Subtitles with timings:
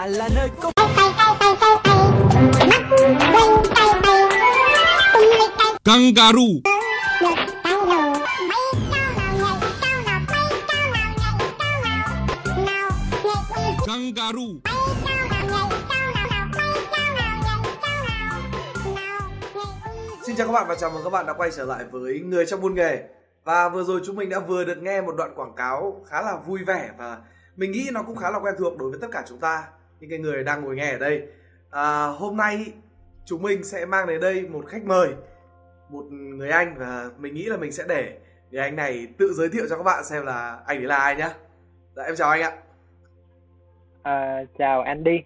[0.00, 0.72] nhà là nơi có
[5.84, 6.42] Kangaroo.
[13.86, 14.42] Kangaroo.
[20.26, 22.46] Xin chào các bạn và chào mừng các bạn đã quay trở lại với Người
[22.46, 22.98] trong buôn nghề.
[23.44, 26.36] Và vừa rồi chúng mình đã vừa được nghe một đoạn quảng cáo khá là
[26.46, 27.18] vui vẻ Và
[27.56, 29.64] mình nghĩ nó cũng khá là quen thuộc đối với tất cả chúng ta
[30.00, 31.22] những cái người đang ngồi nghe ở đây
[31.70, 32.72] à, Hôm nay
[33.24, 35.08] chúng mình sẽ mang đến đây một khách mời
[35.88, 38.18] Một người anh và mình nghĩ là mình sẽ để
[38.50, 41.16] người anh này tự giới thiệu cho các bạn xem là anh ấy là ai
[41.16, 41.30] nhá
[41.96, 42.52] Dạ em chào anh ạ
[44.02, 45.18] À, chào Andy,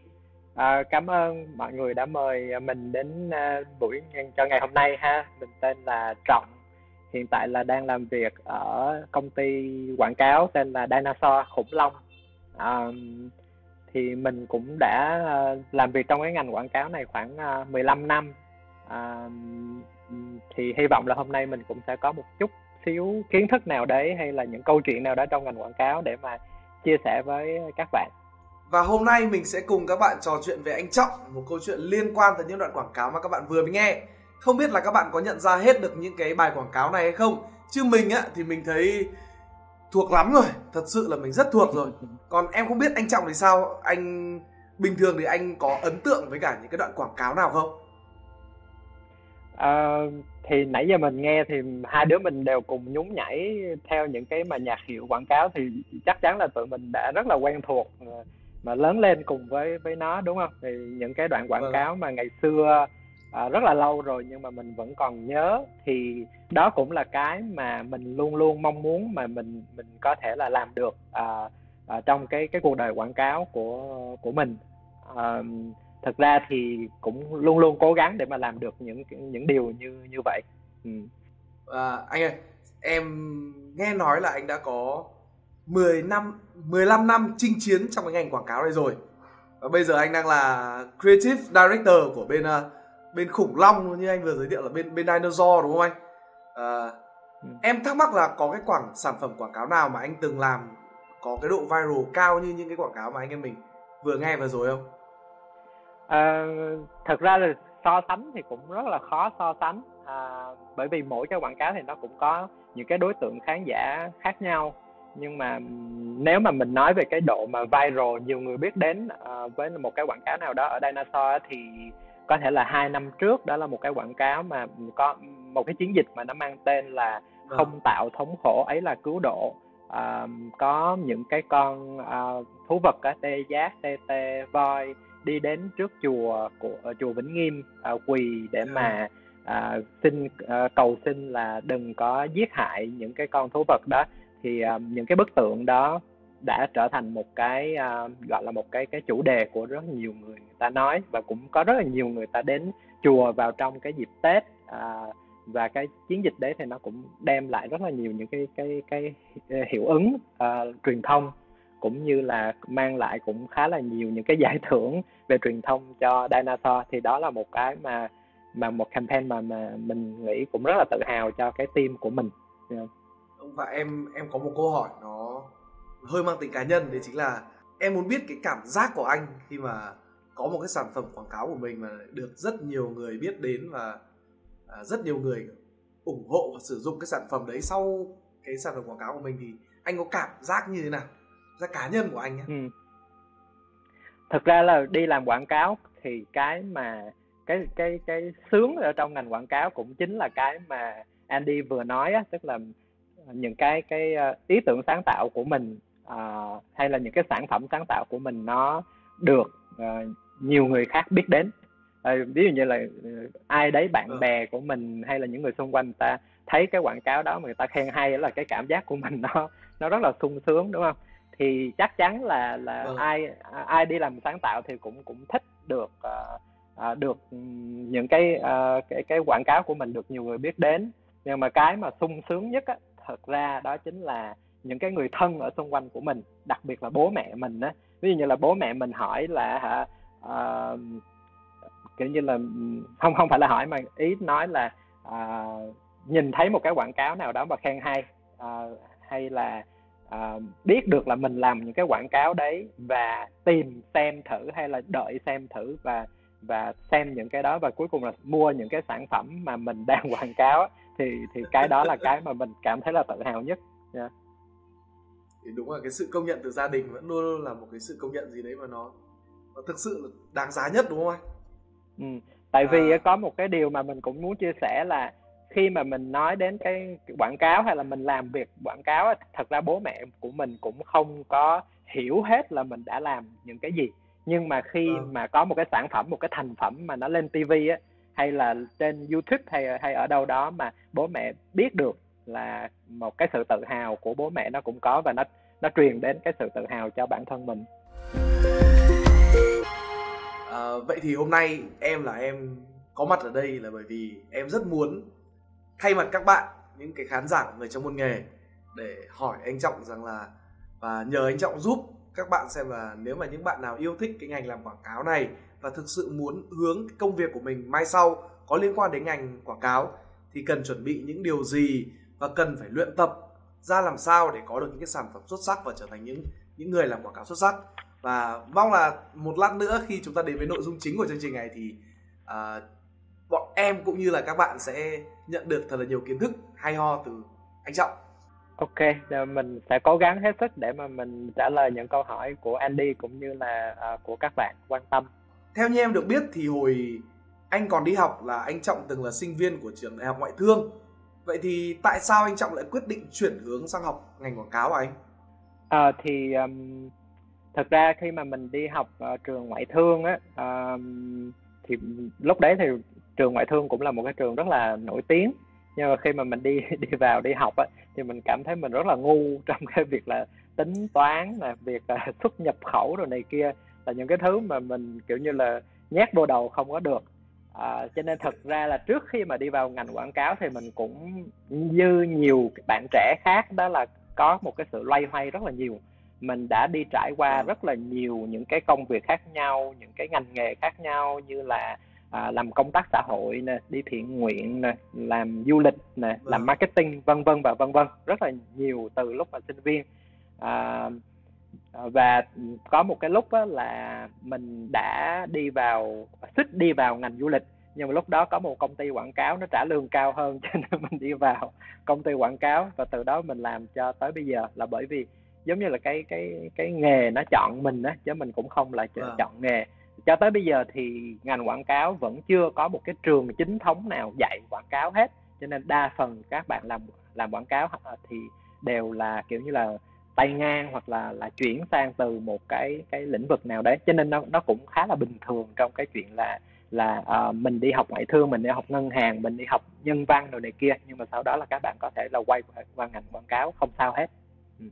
[0.55, 4.01] à, cảm ơn mọi người đã mời mình đến à, buổi
[4.37, 5.27] cho ngày hôm nay ha.
[5.41, 6.45] Mình tên là Trọng,
[7.13, 11.67] hiện tại là đang làm việc ở công ty quảng cáo tên là Dinosaur Khủng
[11.71, 11.93] Long.
[12.57, 12.87] À,
[13.95, 17.65] thì mình cũng đã à, làm việc trong cái ngành quảng cáo này khoảng à,
[17.71, 18.35] 15 năm.
[18.89, 19.29] À,
[20.57, 22.51] thì hy vọng là hôm nay mình cũng sẽ có một chút
[22.87, 25.75] xíu kiến thức nào đấy hay là những câu chuyện nào đó trong ngành quảng
[25.79, 26.37] cáo để mà
[26.85, 28.11] chia sẻ với các bạn.
[28.71, 31.59] Và hôm nay mình sẽ cùng các bạn trò chuyện về anh Trọng Một câu
[31.67, 34.01] chuyện liên quan tới những đoạn quảng cáo mà các bạn vừa mới nghe
[34.41, 36.91] Không biết là các bạn có nhận ra hết được những cái bài quảng cáo
[36.91, 39.09] này hay không Chứ mình á thì mình thấy
[39.95, 41.89] thuộc lắm rồi Thật sự là mình rất thuộc rồi
[42.29, 44.41] Còn em không biết anh Trọng thì sao Anh
[44.79, 47.51] bình thường thì anh có ấn tượng với cả những cái đoạn quảng cáo nào
[47.51, 47.71] không
[49.57, 50.11] Ờ,
[50.49, 53.57] thì nãy giờ mình nghe thì hai đứa mình đều cùng nhún nhảy
[53.91, 55.63] theo những cái mà nhạc hiệu quảng cáo thì
[56.07, 57.91] chắc chắn là tụi mình đã rất là quen thuộc
[58.63, 60.51] mà lớn lên cùng với với nó đúng không?
[60.63, 61.73] Thì những cái đoạn quảng Vâng.
[61.73, 62.87] cáo mà ngày xưa
[63.35, 67.05] à, rất là lâu rồi nhưng mà mình vẫn còn nhớ thì đó cũng là
[67.05, 70.97] cái mà mình luôn luôn mong muốn mà mình mình có thể là làm được
[71.13, 71.51] à,
[71.87, 74.57] à, trong cái cái cuộc đời quảng cáo của của mình.
[75.17, 75.43] À,
[76.03, 79.73] thực ra thì cũng luôn luôn cố gắng để mà làm được những những điều
[79.79, 80.41] như như vậy
[80.85, 80.91] ừ.
[81.67, 82.33] à, Anh ơi
[82.81, 83.05] em
[83.77, 85.05] nghe nói là anh đã có
[85.67, 88.97] 10 năm 15 năm chinh chiến trong cái ngành quảng cáo này rồi
[89.61, 92.73] Và bây giờ anh đang là Creative Director của bên uh,
[93.15, 95.93] bên khủng long như anh vừa giới thiệu là bên bên Dinosaur đúng không anh?
[96.55, 96.91] À,
[97.43, 97.49] Ừ.
[97.63, 100.41] em thắc mắc là có cái quảng sản phẩm quảng cáo nào mà anh từng
[100.41, 100.69] làm
[101.23, 103.55] có cái độ viral cao như những cái quảng cáo mà anh em mình
[104.05, 104.85] vừa nghe vừa rồi không?
[106.09, 106.47] à,
[107.05, 107.47] thật ra là
[107.85, 110.45] so sánh thì cũng rất là khó so sánh à,
[110.77, 113.65] bởi vì mỗi cái quảng cáo thì nó cũng có những cái đối tượng khán
[113.67, 114.75] giả khác nhau
[115.15, 115.59] nhưng mà
[116.19, 119.71] nếu mà mình nói về cái độ mà viral nhiều người biết đến à, với
[119.71, 121.57] một cái quảng cáo nào đó ở Dinosaur thì
[122.27, 125.17] có thể là hai năm trước đó là một cái quảng cáo mà có
[125.53, 127.59] một cái chiến dịch mà nó mang tên là Vâng.
[127.59, 129.55] không tạo thống khổ ấy là cứu độ.
[129.89, 130.27] À,
[130.59, 132.23] có những cái con à,
[132.69, 137.13] thú vật á, tê giác tê tê voi đi đến trước chùa của ờ, chùa
[137.13, 139.09] Vĩnh Nghiêm à, quỳ để mà
[139.45, 143.81] à, xin à, cầu xin là đừng có giết hại những cái con thú vật
[143.87, 144.05] đó.
[144.43, 146.01] Thì à, những cái bức tượng đó
[146.47, 149.85] đã trở thành một cái uh, gọi là một cái cái chủ đề của rất
[149.85, 152.71] nhiều người người ta nói và cũng có rất là nhiều người ta đến
[153.03, 155.17] chùa vào trong cái dịp Tết uh,
[155.47, 158.47] và cái chiến dịch đấy thì nó cũng đem lại rất là nhiều những cái
[158.57, 159.15] cái cái,
[159.73, 161.33] hiệu ứng uh, truyền thông
[161.81, 165.63] cũng như là mang lại cũng khá là nhiều những cái giải thưởng về truyền
[165.63, 166.87] thông cho Dinosaur.
[166.91, 168.09] Thì đó là một cái mà
[168.55, 171.97] mà một campaign mà mà mình nghĩ cũng rất là tự hào cho cái team
[172.01, 172.31] của mình.
[173.39, 175.43] Và em em có một câu hỏi nó
[176.07, 177.43] hơi mang tính cá nhân đấy chính là
[177.81, 179.93] em muốn biết cái cảm giác của anh khi mà
[180.35, 183.41] có một cái sản phẩm quảng cáo của mình mà được rất nhiều người biết
[183.41, 183.99] đến và
[184.67, 185.49] à, rất nhiều người
[186.05, 188.07] ủng hộ và sử dụng cái sản phẩm đấy sau
[188.45, 191.03] cái sản phẩm quảng cáo của mình thì anh có cảm giác như thế nào?
[191.61, 192.43] Ra cá nhân của anh nhé.
[192.49, 192.55] ừ.
[194.31, 197.05] thực ra là đi làm quảng cáo thì cái mà
[197.47, 201.61] cái cái cái sướng ở trong ngành quảng cáo cũng chính là cái mà Andy
[201.61, 202.59] vừa nói á, tức là
[203.33, 207.25] những cái cái à, ý tưởng sáng tạo của mình ờ, hay là những cái
[207.31, 208.83] sản phẩm sáng tạo của mình nó
[209.21, 210.05] được ờ,
[210.41, 211.51] nhiều người khác biết đến
[212.03, 212.79] Ờ, ví dụ như là
[213.47, 214.17] ai đấy bạn Ừ.
[214.21, 216.17] bè của mình hay là những người xung quanh người ta
[216.47, 218.97] thấy cái quảng cáo đó mà người ta khen hay là cái cảm giác của
[218.97, 219.49] mình nó
[219.81, 220.97] nó rất là sung sướng đúng không
[221.39, 222.97] thì chắc chắn là là Vâng.
[222.97, 223.29] ai
[223.67, 226.39] ai đi làm sáng tạo thì cũng cũng thích được ờ,
[226.75, 227.19] ờ, được
[227.91, 230.91] những cái ờ, cái cái quảng cáo của mình được nhiều người biết đến
[231.25, 234.35] nhưng mà cái mà sung sướng nhất á thật ra đó chính là
[234.65, 237.61] những cái người thân ở xung quanh của mình đặc biệt là bố mẹ mình
[237.61, 239.87] á ví dụ như là bố mẹ mình hỏi là hả
[240.25, 240.81] uh,
[241.97, 242.39] kiểu như là
[242.99, 244.75] không không phải là hỏi mà ý nói là
[245.09, 245.75] uh,
[246.07, 248.05] nhìn thấy một cái quảng cáo nào đó mà khen hay
[248.37, 249.63] uh, hay là
[250.15, 254.51] uh, biết được là mình làm những cái quảng cáo đấy và tìm xem thử
[254.55, 256.07] hay là đợi xem thử và
[256.43, 259.57] và xem những cái đó và cuối cùng là mua những cái sản phẩm mà
[259.57, 260.69] mình đang quảng cáo
[260.99, 263.59] thì thì cái đó là cái mà mình cảm thấy là tự hào nhất
[263.95, 264.13] yeah
[265.45, 267.67] thì đúng là cái sự công nhận từ gia đình vẫn luôn, luôn là một
[267.71, 268.91] cái sự công nhận gì đấy mà nó,
[269.55, 271.21] nó thực sự đáng giá nhất đúng không anh?
[271.99, 272.33] Ừ.
[272.53, 272.99] Tại vì à.
[272.99, 275.13] có một cái điều mà mình cũng muốn chia sẻ là
[275.51, 279.15] khi mà mình nói đến cái quảng cáo hay là mình làm việc quảng cáo
[279.33, 283.25] thật ra bố mẹ của mình cũng không có hiểu hết là mình đã làm
[283.45, 283.89] những cái gì
[284.27, 285.05] nhưng mà khi ừ.
[285.13, 287.77] mà có một cái sản phẩm một cái thành phẩm mà nó lên tivi á
[288.13, 292.69] hay là trên YouTube hay hay ở đâu đó mà bố mẹ biết được là
[292.89, 295.23] một cái sự tự hào của bố mẹ nó cũng có và nó
[295.61, 297.65] nó truyền đến cái sự tự hào cho bản thân mình.
[300.51, 302.57] À, vậy thì hôm nay em là em
[302.95, 305.03] có mặt ở đây là bởi vì em rất muốn
[305.79, 306.49] thay mặt các bạn
[306.79, 308.23] những cái khán giả người trong môn nghề
[308.77, 310.29] để hỏi anh Trọng rằng là
[310.81, 311.79] và nhờ anh Trọng giúp
[312.15, 314.83] các bạn xem là nếu mà những bạn nào yêu thích cái ngành làm quảng
[314.85, 315.29] cáo này
[315.61, 319.05] và thực sự muốn hướng công việc của mình mai sau có liên quan đến
[319.05, 319.93] ngành quảng cáo
[320.33, 321.87] thì cần chuẩn bị những điều gì
[322.19, 323.19] và cần phải luyện tập
[323.61, 326.05] ra làm sao để có được những cái sản phẩm xuất sắc và trở thành
[326.05, 326.25] những
[326.57, 327.55] những người làm quảng cáo xuất sắc
[328.03, 331.07] và mong là một lát nữa khi chúng ta đến với nội dung chính của
[331.09, 331.75] chương trình này thì
[332.25, 332.63] uh,
[333.31, 336.31] bọn em cũng như là các bạn sẽ nhận được thật là nhiều kiến thức
[336.55, 337.23] hay ho từ
[337.65, 337.91] anh Trọng.
[338.57, 338.81] Ok,
[339.29, 342.57] mình sẽ cố gắng hết sức để mà mình trả lời những câu hỏi của
[342.57, 345.07] Andy cũng như là uh, của các bạn quan tâm.
[345.55, 347.03] Theo như em được biết thì hồi
[347.49, 350.17] anh còn đi học là anh Trọng từng là sinh viên của trường đại học
[350.19, 350.71] ngoại thương.
[351.25, 354.51] Vậy thì tại sao anh Trọng lại quyết định chuyển hướng sang học ngành quảng
[354.51, 354.93] cáo anh?
[355.69, 356.89] À, thì um,
[357.55, 361.33] thật ra khi mà mình đi học uh, trường ngoại thương á um,
[361.69, 361.77] thì
[362.19, 362.65] lúc đấy thì
[363.17, 365.33] trường ngoại thương cũng là một cái trường rất là nổi tiếng.
[365.77, 367.67] Nhưng mà khi mà mình đi đi vào đi học á
[367.97, 371.57] thì mình cảm thấy mình rất là ngu trong cái việc là tính toán là
[371.61, 373.53] việc là xuất nhập khẩu rồi này kia.
[373.87, 375.61] Là những cái thứ mà mình kiểu như là
[375.91, 377.03] nhét vô đầu không có được
[377.55, 380.49] à, cho nên thật ra là trước khi mà đi vào ngành quảng cáo thì
[380.49, 385.31] mình cũng như nhiều bạn trẻ khác đó là có một cái sự loay hoay
[385.31, 385.79] rất là nhiều
[386.21, 387.45] mình đã đi trải qua ừ.
[387.47, 391.21] rất là nhiều những cái công việc khác nhau những cái ngành nghề khác nhau
[391.27, 391.77] như là
[392.11, 396.09] à, làm công tác xã hội nè đi thiện nguyện nè làm du lịch nè
[396.09, 396.47] làm vâng.
[396.47, 399.85] marketing vân vân và vân vân rất là nhiều từ lúc mà sinh viên
[400.39, 400.91] à,
[401.93, 402.23] và
[402.71, 406.07] có một cái lúc đó là mình đã đi vào
[406.37, 407.43] xích đi vào ngành du lịch
[407.75, 410.41] nhưng mà lúc đó có một công ty quảng cáo nó trả lương cao hơn
[410.43, 411.53] cho nên mình đi vào
[411.85, 414.87] công ty quảng cáo và từ đó mình làm cho tới bây giờ là bởi
[414.87, 415.07] vì
[415.45, 418.75] giống như là cái cái cái nghề nó chọn mình á chứ mình cũng không
[418.75, 418.87] là
[419.19, 419.41] chọn à.
[419.41, 419.65] nghề
[420.07, 423.59] cho tới bây giờ thì ngành quảng cáo vẫn chưa có một cái trường chính
[423.59, 426.81] thống nào dạy quảng cáo hết cho nên đa phần các bạn làm
[427.15, 427.69] làm quảng cáo
[428.11, 428.17] thì
[428.63, 429.79] đều là kiểu như là
[430.17, 433.77] tay ngang hoặc là là chuyển sang từ một cái cái lĩnh vực nào đấy.
[433.87, 436.39] Cho nên nó nó cũng khá là bình thường trong cái chuyện là
[436.71, 439.63] là uh, mình đi học ngoại thương mình đi học ngân hàng mình đi học
[439.83, 440.73] nhân văn rồi này kia.
[440.87, 442.43] Nhưng mà sau đó là các bạn có thể là quay
[442.77, 444.07] qua ngành quảng cáo không sao hết.
[444.61, 444.67] Ừ.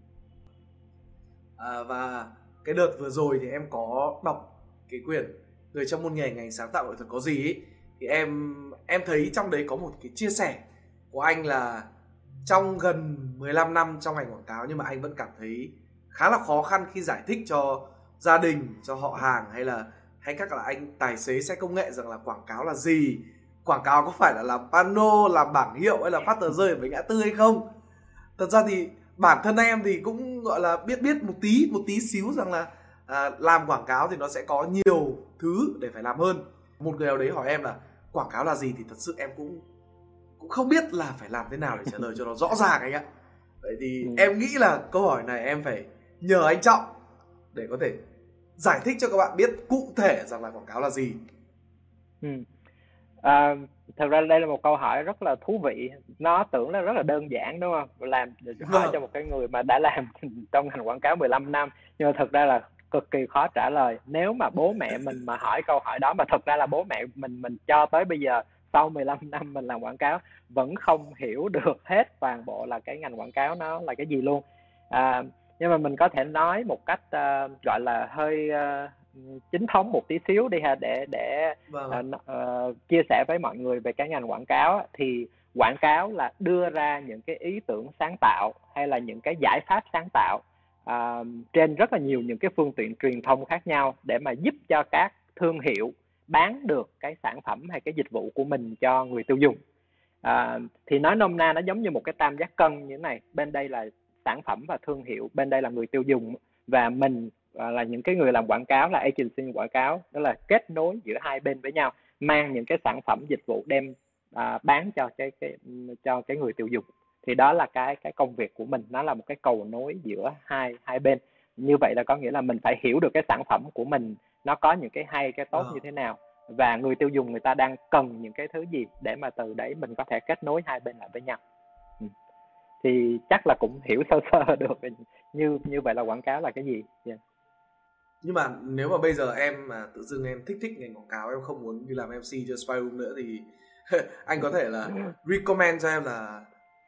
[1.56, 2.26] à, và
[2.64, 5.24] cái đợt vừa rồi thì em có đọc cái quyển
[5.72, 7.62] người trong môn nghề ngành sáng tạo nghệ thuật có gì ấy,
[8.00, 8.54] thì em
[8.86, 10.58] em thấy trong đấy có một cái chia sẻ
[11.10, 11.82] của anh là
[12.44, 15.72] trong gần 15 năm trong ngành quảng cáo nhưng mà anh vẫn cảm thấy
[16.08, 19.84] khá là khó khăn khi giải thích cho gia đình cho họ hàng hay là
[20.18, 23.18] hay các là anh tài xế xe công nghệ rằng là quảng cáo là gì?
[23.64, 26.74] Quảng cáo có phải là làm pano làm bảng hiệu hay là phát tờ rơi
[26.74, 27.68] với ngã tư hay không?
[28.38, 31.80] Thật ra thì bản thân em thì cũng gọi là biết biết một tí một
[31.86, 32.66] tí xíu rằng là
[33.06, 36.44] à, làm quảng cáo thì nó sẽ có nhiều thứ để phải làm hơn.
[36.78, 37.76] Một người nào đấy hỏi em là
[38.12, 38.74] quảng cáo là gì?
[38.78, 39.60] Thì thật sự em cũng
[40.42, 42.80] cũng không biết là phải làm thế nào để trả lời cho nó rõ ràng
[42.80, 43.02] anh ạ
[43.62, 44.14] vậy thì ừ.
[44.18, 45.84] em nghĩ là câu hỏi này em phải
[46.20, 46.84] nhờ anh trọng
[47.54, 47.92] để có thể
[48.56, 51.14] giải thích cho các bạn biết cụ thể rằng là quảng cáo là gì
[52.22, 52.28] ừ.
[53.22, 53.54] à,
[53.96, 56.92] thật ra đây là một câu hỏi rất là thú vị nó tưởng là rất
[56.92, 58.90] là đơn giản đúng không làm hỏi vâng.
[58.92, 60.08] cho một cái người mà đã làm
[60.52, 61.68] trong ngành quảng cáo 15 năm
[61.98, 65.16] nhưng mà thật ra là cực kỳ khó trả lời nếu mà bố mẹ mình
[65.26, 68.04] mà hỏi câu hỏi đó mà thật ra là bố mẹ mình mình cho tới
[68.04, 72.44] bây giờ sau 15 năm mình làm quảng cáo vẫn không hiểu được hết toàn
[72.44, 74.42] bộ là cái ngành quảng cáo nó là cái gì luôn
[74.90, 75.22] à,
[75.58, 78.90] nhưng mà mình có thể nói một cách uh, gọi là hơi uh,
[79.52, 82.10] chính thống một tí xíu đi ha để để vâng.
[82.10, 86.12] uh, uh, chia sẻ với mọi người về cái ngành quảng cáo thì quảng cáo
[86.12, 89.84] là đưa ra những cái ý tưởng sáng tạo hay là những cái giải pháp
[89.92, 90.40] sáng tạo
[90.90, 94.30] uh, trên rất là nhiều những cái phương tiện truyền thông khác nhau để mà
[94.30, 95.92] giúp cho các thương hiệu
[96.32, 99.56] bán được cái sản phẩm hay cái dịch vụ của mình cho người tiêu dùng.
[100.22, 103.02] À, thì nói nôm na nó giống như một cái tam giác cân như thế
[103.02, 103.20] này.
[103.32, 103.86] Bên đây là
[104.24, 106.34] sản phẩm và thương hiệu bên đây là người tiêu dùng
[106.66, 110.02] và mình à, là những cái người làm quảng cáo là agency quảng cáo.
[110.12, 113.46] Đó là kết nối giữa hai bên với nhau mang những cái sản phẩm dịch
[113.46, 113.94] vụ đem
[114.34, 115.56] à, bán cho cái cái
[116.04, 116.84] cho cái người tiêu dùng.
[117.26, 118.82] Thì đó là cái cái công việc của mình.
[118.90, 121.18] Nó là một cái cầu nối giữa hai hai bên.
[121.56, 124.14] Như vậy là có nghĩa là mình phải hiểu được cái sản phẩm của mình
[124.44, 125.70] nó có những cái hay cái tốt à.
[125.74, 126.18] như thế nào
[126.48, 129.54] và người tiêu dùng người ta đang cần những cái thứ gì để mà từ
[129.54, 131.38] đấy mình có thể kết nối hai bên lại với nhau
[132.00, 132.06] ừ.
[132.84, 134.78] thì chắc là cũng hiểu sơ sơ được
[135.32, 136.84] như như vậy là quảng cáo là cái gì yeah.
[137.04, 137.14] Dạ.
[138.22, 141.08] nhưng mà nếu mà bây giờ em mà tự dưng em thích thích ngành quảng
[141.08, 143.40] cáo em không muốn đi làm MC cho Spy Room nữa thì
[144.26, 144.88] anh có thể là
[145.24, 146.44] recommend cho em là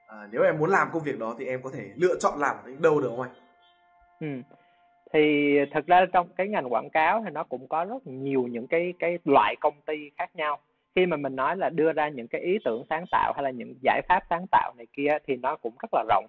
[0.06, 2.56] à, nếu em muốn làm công việc đó thì em có thể lựa chọn làm
[2.64, 3.34] ở đâu được không anh?
[4.20, 4.56] Ừ.
[5.14, 8.66] Thì thực ra trong cái ngành quảng cáo thì nó cũng có rất nhiều những
[8.66, 10.58] cái cái loại công ty khác nhau.
[10.94, 13.50] Khi mà mình nói là đưa ra những cái ý tưởng sáng tạo hay là
[13.50, 16.26] những giải pháp sáng tạo này kia thì nó cũng rất là rộng.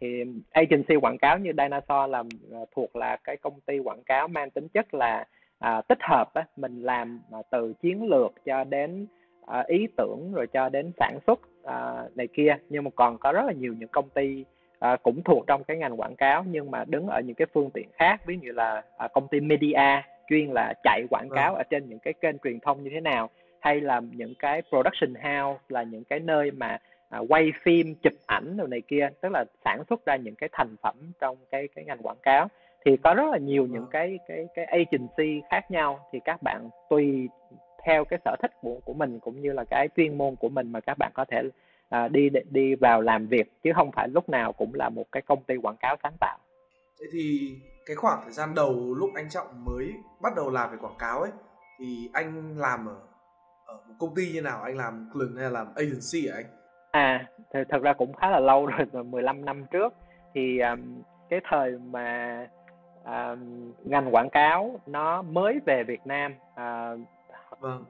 [0.00, 4.28] Thì agency quảng cáo như Dinosaur là à, thuộc là cái công ty quảng cáo
[4.28, 5.24] mang tính chất là
[5.58, 9.06] à, tích hợp á, mình làm à, từ chiến lược cho đến
[9.46, 13.32] à, ý tưởng rồi cho đến sản xuất à, này kia nhưng mà còn có
[13.32, 14.44] rất là nhiều những công ty
[14.78, 17.70] à, cũng thuộc trong cái ngành quảng cáo nhưng mà đứng ở những cái phương
[17.70, 21.58] tiện khác ví dụ là à, công ty media chuyên là chạy quảng cáo vâng.
[21.58, 23.30] ở trên những cái kênh truyền thông như thế nào
[23.60, 26.78] hay là những cái production house là những cái nơi mà
[27.08, 30.48] à, quay phim chụp ảnh rồi này kia tức là sản xuất ra những cái
[30.52, 32.48] thành phẩm trong cái cái ngành quảng cáo
[32.84, 33.90] thì có rất là nhiều những vâng.
[33.90, 37.28] cái cái cái agency khác nhau thì các bạn tùy
[37.84, 40.72] theo cái sở thích của của mình cũng như là cái chuyên môn của mình
[40.72, 41.42] mà các bạn có thể
[41.88, 45.22] à, đi đi vào làm việc chứ không phải lúc nào cũng là một cái
[45.22, 46.38] công ty quảng cáo sáng tạo.
[47.00, 47.54] Thế thì
[47.86, 51.20] cái khoảng thời gian đầu lúc anh Trọng mới bắt đầu làm về quảng cáo
[51.20, 51.30] ấy
[51.78, 52.96] thì anh làm ở
[53.66, 54.62] ở một công ty như nào?
[54.62, 56.46] Anh làm Clun hay làm agency hả anh?
[56.90, 59.94] À, thì thật ra cũng khá là lâu rồi, 15 năm trước
[60.34, 62.38] thì um, cái thời mà
[63.04, 67.00] um, ngành quảng cáo nó mới về Việt Nam uh,
[67.60, 67.84] vâng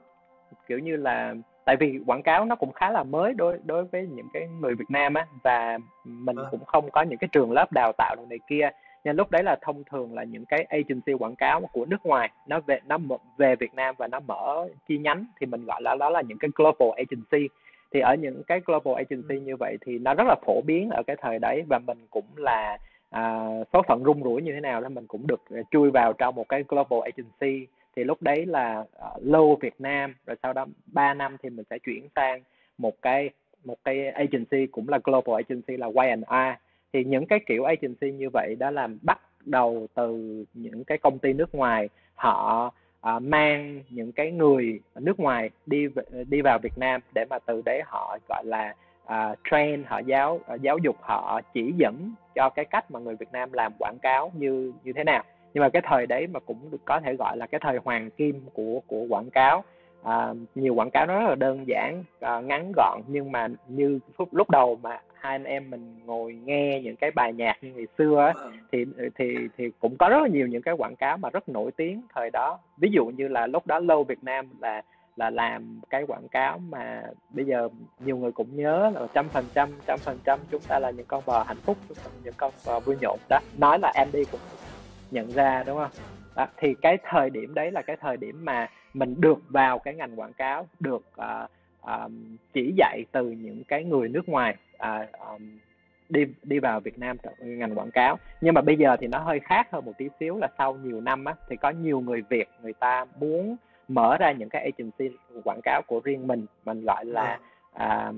[0.69, 1.35] kiểu như là
[1.67, 4.75] tại vì quảng cáo nó cũng khá là mới đối đối với những cái người
[4.75, 6.47] Việt Nam á và mình vâng.
[6.51, 8.71] cũng không có những cái trường lớp đào tạo này kia
[9.05, 12.31] nên lúc đấy là thông thường là những cái agency quảng cáo của nước ngoài
[12.47, 12.99] nó về nó
[13.39, 16.39] về Việt Nam và nó mở chi nhánh thì mình gọi là đó là những
[16.39, 17.49] cái global agency.
[17.93, 21.03] Thì ở những cái global agency như vậy thì nó rất là phổ biến ở
[21.07, 22.79] cái thời đấy và mình cũng là
[23.11, 26.35] à, số phận rung rủi như thế nào đó mình cũng được chui vào trong
[26.35, 27.67] một cái global agency
[27.97, 31.65] thì lúc đấy là uh, lâu Việt Nam rồi sau đó 3 năm thì mình
[31.71, 32.43] sẽ chuyển sang
[32.79, 33.31] một cái
[33.65, 36.59] một cái agency cũng là global agency là Y&R
[36.93, 41.19] thì những cái kiểu agency như vậy đó làm bắt đầu từ những cái công
[41.19, 42.71] ty nước ngoài họ
[43.17, 45.87] uh, mang những cái người nước ngoài đi
[46.29, 48.75] đi vào Việt Nam để mà từ đấy họ gọi là
[49.05, 53.17] uh, train họ giáo uh, giáo dục họ chỉ dẫn cho cái cách mà người
[53.17, 55.25] Việt Nam làm quảng cáo như như thế nào
[55.57, 58.11] nhưng mà cái thời đấy mà cũng được có thể gọi là cái thời hoàng
[58.11, 59.65] kim của của quảng cáo.
[60.03, 63.99] À, nhiều quảng cáo nó rất là đơn giản à, ngắn gọn nhưng mà như
[64.19, 67.73] lúc, lúc đầu mà hai anh em mình ngồi nghe những cái bài nhạc như
[67.77, 68.53] ngày xưa á, vâng.
[68.73, 68.85] thì
[69.15, 72.03] thì thì cũng có rất là nhiều những cái quảng cáo mà rất nổi tiếng
[72.15, 72.59] thời đó.
[72.77, 74.83] Ví dụ như là lúc đó lâu Việt Nam là
[75.17, 77.69] là làm cái quảng cáo mà bây giờ
[78.05, 81.07] nhiều người cũng nhớ là trăm phần trăm trăm phần trăm chúng ta là những
[81.07, 81.77] con bò hạnh phúc
[82.25, 83.39] những con bò vui nhộn đó.
[83.59, 84.41] Nói là Andy cũng
[85.11, 85.91] nhận ra đúng không?
[86.37, 89.95] Đó, thì cái thời điểm đấy là cái thời điểm mà mình được vào cái
[89.95, 91.51] ngành quảng cáo được uh,
[91.83, 92.11] uh,
[92.53, 95.59] chỉ dạy từ những cái người nước ngoài uh, um,
[96.09, 98.19] đi đi vào Việt Nam ngành quảng cáo.
[98.41, 101.01] Nhưng mà bây giờ thì nó hơi khác hơn một tí xíu là sau nhiều
[101.01, 103.57] năm á thì có nhiều người Việt người ta muốn
[103.89, 106.47] mở ra những cái agency quảng cáo của riêng mình.
[106.65, 107.39] Mình gọi là
[107.75, 108.15] uh,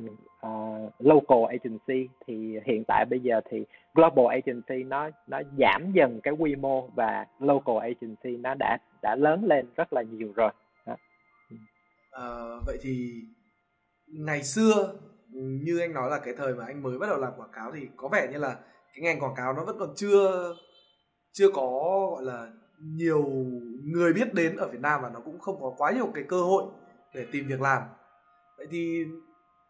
[0.47, 3.65] uh, local agency thì hiện tại bây giờ thì
[3.95, 9.17] global agency nó nó giảm dần cái quy mô và local agency nó đã đã
[9.17, 10.51] lớn lên rất là nhiều rồi.
[10.87, 10.97] Đó.
[11.51, 11.57] Ừ.
[12.11, 12.27] À,
[12.67, 13.13] vậy thì
[14.07, 14.95] ngày xưa
[15.33, 17.89] như anh nói là cái thời mà anh mới bắt đầu làm quảng cáo thì
[17.97, 18.57] có vẻ như là
[18.95, 20.55] cái ngành quảng cáo nó vẫn còn chưa
[21.33, 21.71] chưa có
[22.13, 22.47] gọi là
[22.81, 23.25] nhiều
[23.85, 26.43] người biết đến ở Việt Nam và nó cũng không có quá nhiều cái cơ
[26.43, 26.65] hội
[27.15, 27.83] để tìm việc làm.
[28.57, 29.05] Vậy thì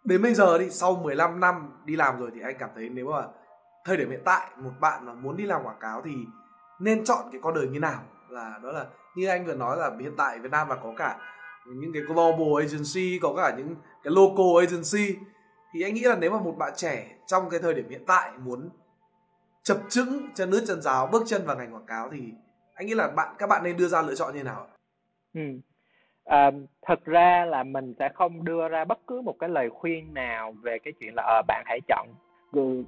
[0.05, 3.12] đến bây giờ đi, sau 15 năm đi làm rồi thì anh cảm thấy nếu
[3.12, 3.23] mà
[3.85, 6.14] thời điểm hiện tại một bạn mà muốn đi làm quảng cáo thì
[6.81, 8.02] nên chọn cái con đường như nào?
[8.28, 8.87] Là đó là
[9.17, 11.19] như anh vừa nói là hiện tại Việt Nam là có cả
[11.67, 15.19] những cái global agency, có cả những cái local agency,
[15.75, 18.33] thì anh nghĩ là nếu mà một bạn trẻ trong cái thời điểm hiện tại
[18.38, 18.71] muốn
[19.62, 22.33] chập chững, chân nước chân giáo bước chân vào ngành quảng cáo thì
[22.75, 24.67] anh nghĩ là bạn, các bạn nên đưa ra lựa chọn như nào
[25.35, 25.40] ừ
[26.28, 26.50] à,
[26.87, 30.52] thật ra là mình sẽ không đưa ra bất cứ một cái lời khuyên nào
[30.62, 32.08] về cái chuyện là ờ bạn hãy chọn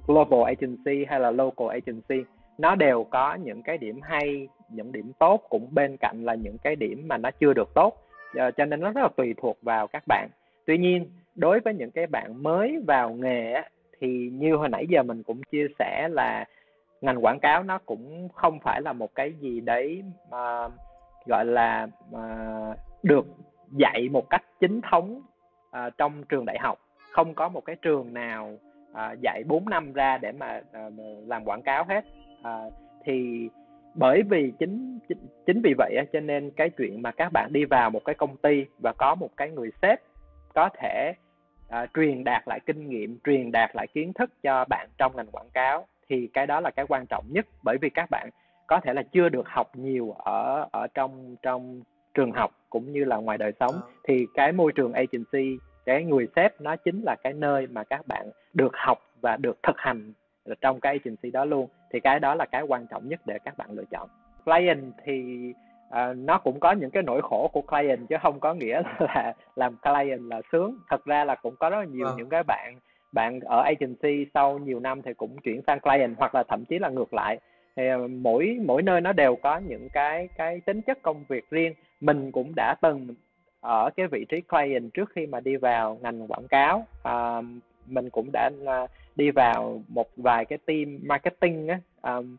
[0.07, 2.29] global agency hay là local agency.
[2.57, 6.57] Nó đều có những cái điểm hay những điểm tốt cũng bên cạnh là những
[6.63, 7.97] cái điểm mà nó chưa được tốt.
[8.37, 10.29] Uh, cho nên nó rất là tùy thuộc vào các bạn.
[10.65, 13.61] Tuy nhiên đối với những cái bạn mới vào nghề
[14.01, 16.45] thì như hồi nãy giờ mình cũng chia sẻ là
[17.01, 20.69] ngành quảng cáo nó cũng không phải là một cái gì đấy mà
[21.25, 22.25] gọi là mà
[23.03, 23.25] được
[23.71, 25.21] dạy một cách chính thống
[25.71, 26.79] à, trong trường đại học.
[27.11, 28.57] Không có một cái trường nào
[28.93, 30.89] à, dạy 4 năm ra để mà à,
[31.27, 32.05] làm quảng cáo hết.
[32.43, 32.59] À,
[33.05, 33.49] thì
[33.95, 37.65] bởi vì chính chính, chính vì vậy cho nên cái chuyện mà các bạn đi
[37.65, 40.01] vào một cái công ty và có một cái người sếp
[40.53, 41.13] có thể
[41.69, 45.31] à, truyền đạt lại kinh nghiệm truyền đạt lại kiến thức cho bạn trong ngành
[45.31, 47.45] quảng cáo thì cái đó là cái quan trọng nhất.
[47.63, 48.29] Bởi vì các bạn
[48.67, 51.81] có thể là chưa được học nhiều ở ở trong trong
[52.13, 53.75] trường học cũng như là ngoài đời sống.
[53.75, 53.87] À.
[54.07, 58.07] thì cái môi trường agency cái người sếp nó chính là cái nơi mà các
[58.07, 60.13] bạn được học và được thực hành
[60.61, 61.67] trong cái agency đó luôn.
[61.93, 64.09] Thì cái đó là cái quan trọng nhất để các bạn lựa chọn.
[64.45, 65.23] Client thì
[65.89, 69.33] uh, nó cũng có những cái nỗi khổ của client chứ không có nghĩa là
[69.55, 70.77] làm client là sướng.
[70.89, 72.13] Thật ra là cũng có rất là nhiều à.
[72.17, 72.75] những cái bạn
[73.11, 76.79] bạn ở agency sau nhiều năm thì cũng chuyển sang client hoặc là thậm chí
[76.79, 77.39] là ngược lại.
[77.75, 81.73] Thì mỗi mỗi nơi nó đều có những cái cái tính chất công việc riêng
[82.01, 83.07] mình cũng đã từng
[83.61, 86.85] ở cái vị trí client trước khi mà đi vào ngành quảng cáo.
[87.03, 87.41] À,
[87.87, 91.79] mình cũng đã uh, đi vào một vài cái team marketing á.
[92.01, 92.37] Um,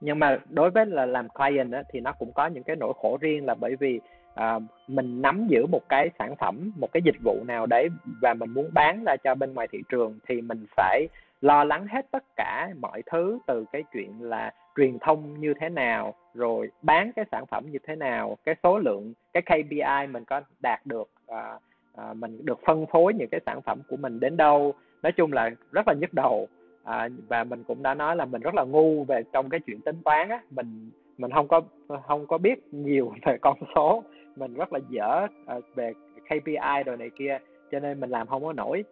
[0.00, 2.92] nhưng mà đối với là làm client á, thì nó cũng có những cái nỗi
[2.96, 4.00] khổ riêng là bởi vì
[4.40, 7.88] uh, mình nắm giữ một cái sản phẩm một cái dịch vụ nào đấy
[8.20, 11.08] và mình muốn bán ra cho bên ngoài thị trường thì mình phải
[11.44, 15.68] lo lắng hết tất cả mọi thứ từ cái chuyện là truyền thông như thế
[15.68, 20.24] nào rồi bán cái sản phẩm như thế nào cái số lượng cái KPI mình
[20.24, 21.62] có đạt được uh,
[22.00, 24.74] uh, mình được phân phối những cái sản phẩm của mình đến đâu.
[25.02, 26.48] Nói chung là rất là nhức đầu
[26.84, 29.80] à, và mình cũng đã nói là mình rất là ngu về trong cái chuyện
[29.80, 30.40] tính toán á.
[30.50, 31.60] Mình mình không có
[32.06, 34.04] không có biết nhiều về con số.
[34.36, 35.92] Mình rất là dở à, về
[36.24, 37.38] KPI rồi này kia
[37.70, 38.84] cho nên mình làm không có nổi.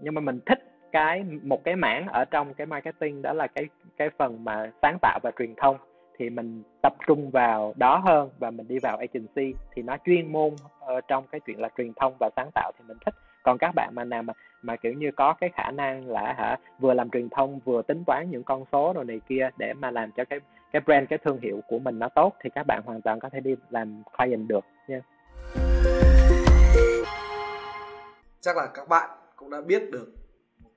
[0.00, 0.58] Nhưng mà mình thích
[0.92, 3.64] cái, một cái mảng ở trong cái marketing đó là cái
[3.96, 5.76] cái phần mà sáng tạo và truyền thông.
[6.18, 9.58] Thì mình tập trung vào đó hơn và mình đi vào agency.
[9.74, 12.84] Thì nó chuyên môn ở trong cái chuyện là truyền thông và sáng tạo thì
[12.88, 13.14] mình thích.
[13.42, 16.56] Còn các bạn mà nào mà mà kiểu như có cái khả năng là hả,
[16.78, 19.90] vừa làm truyền thông, vừa tính toán những con số rồi này kia để mà
[19.90, 20.40] làm cho cái
[20.72, 23.28] cái brand, cái thương hiệu của mình nó tốt, thì các bạn hoàn toàn có
[23.28, 25.00] thể đi làm client được nha
[28.40, 30.12] chắc là các bạn cũng đã biết được